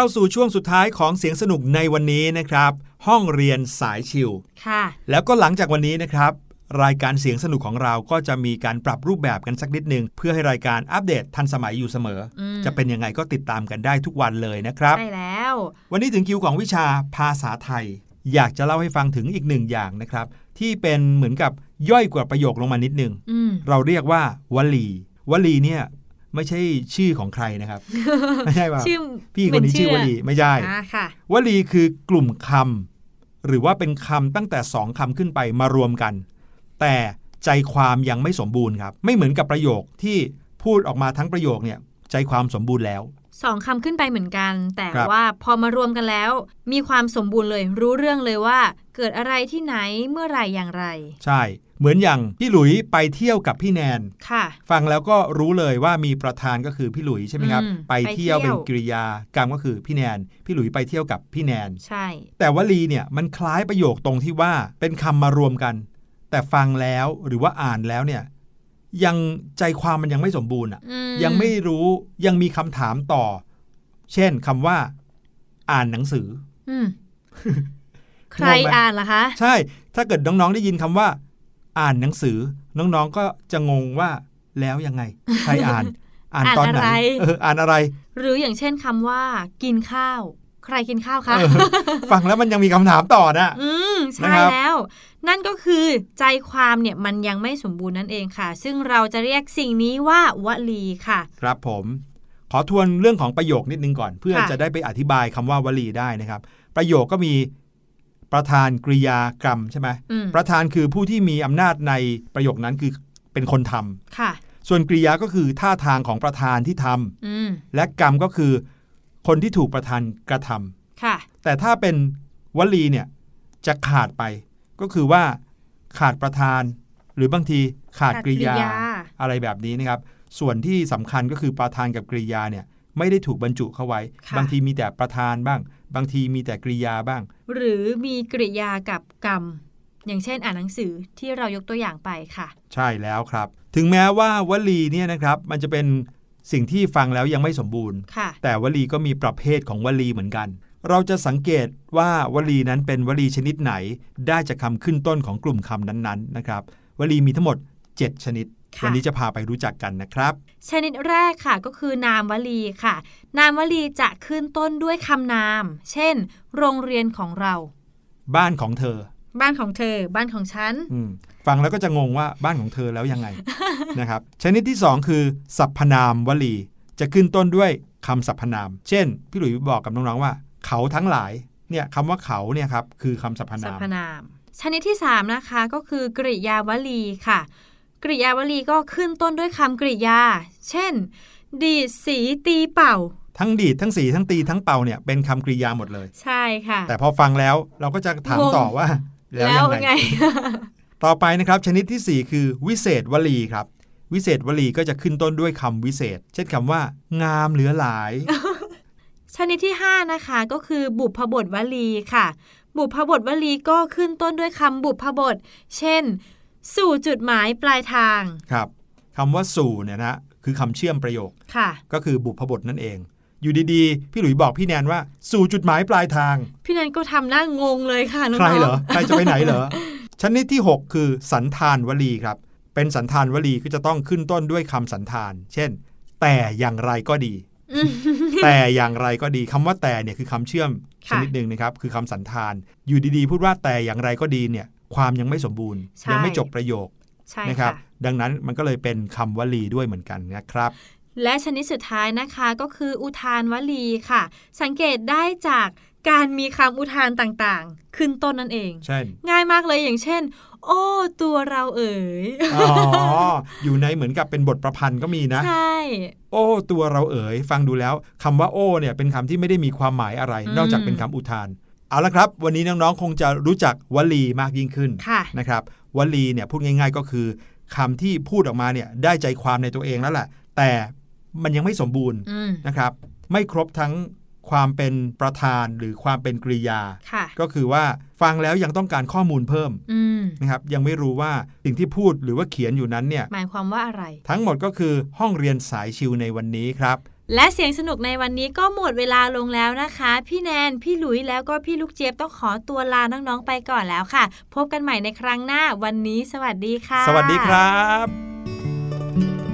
[0.00, 2.72] เข้าสู่ช่วงสุดท้ายของเสียงสนุกในวันนี้นะครับ
[3.06, 4.30] ห้องเรียนสายชิว
[4.64, 6.32] ค่ะ แล้วก็หลังจากวันนี้นะครับ
[6.82, 15.54] รายการเสียงสนุกของเราก็จะมีการปรับรูปแบบกันสักนิดหนึ่งเพื่อให้รายการอัปเดตทันสมัยอยู่เสมออม จะเป็นยังไงก็ติดตามกันได้ทุกวันเลยนะครับ ใช่แล้ว
[15.92, 16.84] วันนี้ถึงคิวของวิชา
[17.16, 17.84] ภาษาไทย
[18.34, 20.26] อยากจะเล่าให้ฟังถึงอีกหนึ่งอย่างนะครับ
[20.58, 21.52] ที่เป็นเหมือนกับ
[21.90, 24.22] ย่อยกว่าประโยคลงมานิดหนึง อืม เราเรียกว่า
[24.54, 24.86] วลี
[25.30, 25.82] วลีเนี่ย
[26.34, 26.60] ไม่ใช่
[26.94, 27.80] ชื่อของใครนะครับ
[28.46, 28.98] ไม่ใช่ว่าชื่อ
[29.34, 36.14] พี่คนนี้ชื่อวลีไม่ใช่อ่าค่ะวลีคือกลุ่มคำหรือว่าเป็นคำตั้งแต่สองคำขึ้นไปมารวมกัน
[36.80, 36.94] แต่
[37.44, 40.18] ใจความยังไม่สมบูรณ์ครับ ไม่เหมือนกับประโยคที่
[40.64, 41.78] พูดออกมาทั้งประโยคเนี่ย
[42.10, 43.02] ใจความสมบูรณ์แล้ว
[43.42, 46.30] สองคำขึ้นไปเหมือนกัน แต่ครับว่าพอมารวมกันแล้ว
[46.72, 48.60] มีความสมบูรณ์เลย รู้เรื่องเลยว่า
[48.96, 49.76] เกิดอะไรที่ไหน
[50.10, 50.84] เมื่อไหร่อย่างไร
[51.24, 51.40] ใช่
[51.78, 54.00] เหมือนอย่างพี่หลุยไปเที่ยวกับพี่แนน
[54.30, 59.04] ค่ะ ฟังแล้วก็รู้เลยว่ามีประธานก็คือพี่หลุยใช่ไหมครับ อืมไปเที่ยวไปเที่เป็ยนวกริยา
[59.36, 62.06] กรรมก็คือพี่แนน พี่หลุยไปเที่ยวกับพี่แนน ใช่
[62.38, 65.74] แต่วลีเนี่ยมันคล้ายประโยคตรงที่ว่าเป็นคำมารวมกัน
[66.30, 68.22] แต่ฟังแล้วหรือว่าอ่านแล้วเนี่ย
[69.04, 69.16] ยัง
[69.58, 71.86] ใจความมันยังไม่สมบูรณ์อะ อืยังไม่รู้
[72.26, 73.24] ยังมีคำถามต่อ
[74.14, 74.76] เช่นคำว่า
[75.70, 76.26] อ่านหนังสือ
[76.70, 76.86] อืม
[78.32, 79.54] ใครงงไหม อ่านล่ะคะ ใช่
[79.94, 81.08] ถ้าเกิดน้อง ๆ ได้ยินคำว่า
[81.78, 82.38] อ่านหนังสือ
[82.78, 84.10] น้องๆก็จะงงว่า
[84.60, 85.02] แล้วยังไง
[85.42, 85.84] ใครอ่าน
[86.34, 87.74] อ่านตอนไหนอ่านอะไรเอออ่านอะไร
[88.18, 89.22] หรืออย่างเช่นคำว่า
[89.62, 90.22] กินข้าว
[90.64, 91.50] ใครกินข้าวคะเออ
[92.12, 94.74] ฟังแล้วมันยังมีคำถามต่อนะอืมนะใช่ครับแล้ว
[95.28, 95.84] นั่นก็คือ
[96.18, 101.84] ใจความเนี่ยมันยังไม่สมบูรณ์นั่นเองค่ะ ซึ่งเราจะเรียกสิ่งนี้ว่าวลีค่ะ ครับผม
[102.52, 106.40] ขอทวนเรื่องของประโยคนิดนึงก่อน เพื่อค่ะจะได้ไปอธิบายคำว่าวลีได้นะครับ
[106.76, 107.32] ประโยคก็มี
[108.32, 111.92] ประธานกริยากรรมใช่ไหมอืมประธานคือผู้ที่มีอำนาจใน
[112.34, 112.92] ประโยคนั้นคือ
[113.32, 114.30] เป็นคนทำค่ะ
[114.68, 118.52] ส่วนกริยาก็คือท่าทางของประธานที่ทำอืมและกรรมก็คือ
[119.26, 121.96] คนที่ถูกประธานกระทำค่ะ แต่ถ้าเป็น
[122.58, 123.06] วลีเนี่ย
[123.66, 124.22] จะขาดไป
[124.80, 125.22] ก็คือว่า
[125.98, 126.62] ขาดประธาน
[127.16, 127.60] หรือบางที
[127.98, 128.68] ขาดขาดกริยากริยา
[129.20, 130.00] อะไรแบบนี้นะครับ
[130.38, 132.64] ส่วนที่สำคัญก็คือประธานกับกริยาเนี่ย
[132.98, 135.60] ไม่ได้ถูกบรรจุเข้าไว้ค่ะบางทีมีแต่ประธานบ้าง
[135.94, 137.22] บางทีมีแต่กริยาบ้าง
[137.54, 139.44] หรือมีกริยากับกรรม
[140.06, 145.86] อย่างเช่นอ่านหนังสือที่เรายกตัวอย่างไปค่ะ ใช่แล้วครับ ถึงแม้ว่าวลีเนี่ยนะครับ มันจะเป็น
[146.52, 150.48] สิ่งที่ฟังแล้วยังไม่สมบูรณ์ค่ะแต่วลีก็มีประเภทของวลีเหมือนกัน
[150.88, 151.66] เราจะสังเกต
[151.98, 153.72] ว่าวลีนั้นเป็นวลีชนิดไหน
[154.28, 156.62] ได้จากคำขึ้นต้นของกลุ่มคำนั้นๆนะครับ
[157.00, 157.56] วลีมีทั้งหมด
[157.90, 160.32] 7 ชนิดค่ะ วันนี้จะพาไปรู้จักกันนะครับ
[160.68, 162.94] ชนิดแรกค่ะก็คือนามวลีค่ะ
[163.38, 166.14] นามวลีจะขึ้นต้นด้วยคำนาม เช่น
[166.56, 167.54] โรงเรียนของเรา
[168.36, 168.98] บ้านของเธอ
[169.40, 171.08] บ้านของเธอ บ้านของฉันอืม
[171.46, 173.28] ฟังแล้วก็จะงงว่าบ้านของเธอแล้วยังไง
[174.00, 175.22] นะครับ ชนิดที่ 2 คือ
[175.58, 176.54] สรรพนามวลี
[177.00, 177.70] จะขึ้นต้นด้วย
[178.06, 180.32] คำสรรพนาม เช่น พี่หลุยส์บอกกับน้องๆว่า
[180.66, 181.32] เขาทั้งหลาย
[181.70, 184.20] เนี่ยคำว่าเขาเนี่ยครับคือคำสรรพสรนารมพนาม
[184.60, 187.40] ชนิดที่ 3 นะคะก็คือกริยาวลีค่ะ
[188.02, 190.20] กริยาวลีก็ขึ้นต้นด้วยคำกริยา
[190.70, 190.92] เช่น
[191.62, 192.94] ดีดสีตีเป่า
[193.38, 198.86] ทั้งดีดทั้งสีทั้งตีทั้งเป่าเนี่ยเป็นคำกริยาหมดเลย ใช่ค่ะ แต่พอฟังแล้วเราก็จะถามงงต่อว่า
[199.34, 199.90] แล้วแล้วยังไงไง
[201.04, 203.66] ต่อไปนะครับชนิดทีสี่ 4 คือ วิเศษวลีครับ
[204.12, 206.80] วิเศษวลีก็จะขึ้นต้นด้วยคำวิเศษ เช่นคำว่า
[207.22, 208.12] งามเหลือหลาย
[209.36, 212.26] ชนิดที่ 5 นะคะก็คือบุพบทวลีค่ะ
[212.76, 215.36] บุพบทวลีก็ขึ้นต้นด้วยคำบุพบท
[215.76, 216.04] เช่น
[216.76, 218.20] สู่จุดหมายปลายทาง
[218.52, 218.68] ครับ
[219.16, 222.98] คำว่าสู่เนี่ยนะคือคำเชื่อมประโยคค่ะก็คือบุพบทนั่นเอง
[223.42, 225.00] อยู่ดีๆ พี่หลุยบอกพี่แนนว่า
[225.32, 229.62] สู่จุดหมายปลายทาง พี่นันก็ทำหน้างงเลยค่ะน้องใครๆเหรอใครจะไปไหนเหรอ
[230.22, 232.36] ชนิดที่ 6 คือสันธานวลีครับ
[232.74, 235.70] เป็นสันธานวลีก็จะต้องขึ้นต้นด้วยคำสันธาน เช่น
[236.20, 237.34] แต่อย่างไรก็ดี
[237.74, 237.90] อืม
[238.44, 240.70] แต่อย่างไรก็ดีคำว่าแต่เนี่ยคือคำเชื่อม
[241.06, 242.54] ชค่ะนิดหนึ่งนะครับ คือคำสันธาน
[242.88, 246.88] อยู่ดีๆ พูดว่าแต่อย่างไรก็ดีเนี่ย ความยังไม่สมบูรณ์ใช่ยังไม่จบประโยค
[247.30, 250.70] ใช่นะครับค่ะดังนั้นมันก็เลยเป็นคำวลีด้วยเหมือนกันนะครับ
[251.22, 254.22] และชนิดสุดท้ายนะคะก็คืออุทานวลีค่ะ
[254.60, 255.68] สังเกตได้จาก
[256.10, 260.22] การมีคำอุทานต่างๆ ขึ้นต้นนั่นเองเช่นง่ายมากเลยอย่างเช่น
[260.66, 260.82] โอ้
[261.22, 262.26] ตัวเราเอ๋ย
[262.56, 262.68] อ๋อ
[263.64, 265.74] อยู่ในเหมือนกับเป็นบทประพันธ์ก็มีนะใช่
[266.32, 271.48] โอ้ตัวเราเอ๋ย ฟังดูแล้วคำว่าโอ้เนี่ยเป็นคำที่ไม่ได้มีความหมายอะไรอืมนอกจากเป็นคำอุทาน
[271.90, 275.62] เอาละครับ วันนี้น้องๆ คงจะรู้จักวลีมากยิ่งขึ้นค่ะนะครับ
[275.96, 277.26] วลีเนี่ยพูดง่าย ๆ ก็คือ
[277.76, 280.26] คำที่พูดออกมาเนี่ยได้ใจความในตัวเองแล้วแหละ
[280.56, 280.70] แต่
[281.42, 282.92] มันยังไม่สมบูรณ์อืมนะครับ
[283.32, 283.92] ไม่ครบทั้ง
[284.50, 286.80] ความเป็นประธานหรือความเป็นกริยา
[287.12, 287.84] ค่ะก็คือว่า
[288.22, 291.32] ฟังแล้วยังต้องการข้อมูลเพิ่มอืมนะครับยังไม่รู้ว่า
[291.64, 296.98] สิ่งที่พูดหรือว่าเขียนอยู่นั้นเนี่ยหมายความว่าอะไร ทั้งหมดก็คือห้องเรียนสายชิวในวันนี้ครับ
[297.34, 304.24] และเสียงสนุกในวันนี้ก็หมดเวลาลงแล้วนะคะ พี่แนน พี่หลุยแล้วก็พี่ลูกเจี๊ยบต้องขอตัวลาน้องๆไปก่อนแล้วค่ะ
[304.54, 307.72] พบกันใหม่ในครั้งหน้าวันนี้ สวัสดีค่ะ สวัสดีครั
[308.04, 309.47] บ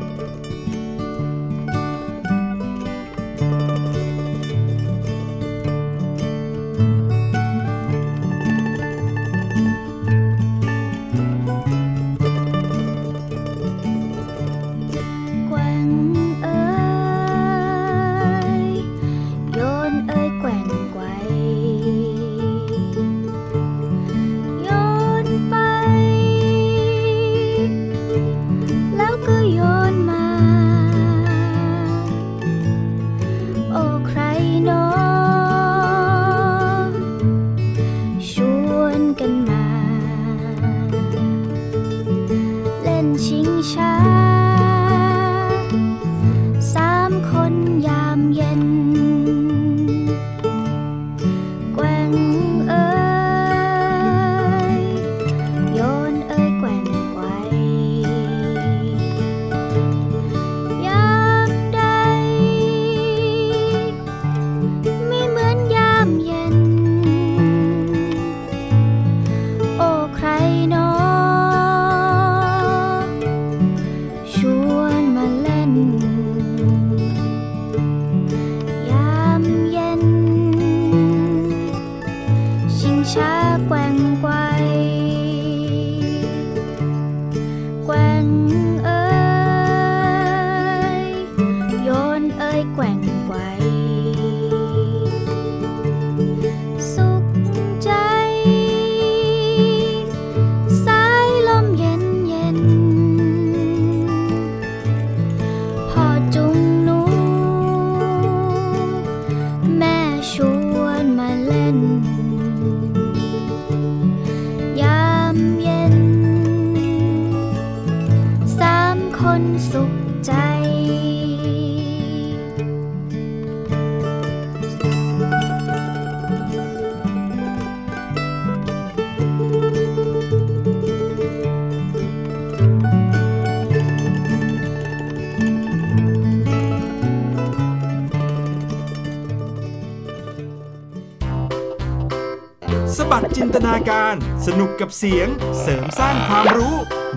[144.46, 145.28] สนุกกับเสียง
[145.60, 146.76] เสริมสร้างความรู้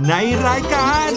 [0.10, 0.14] ใน
[0.48, 1.12] รายการ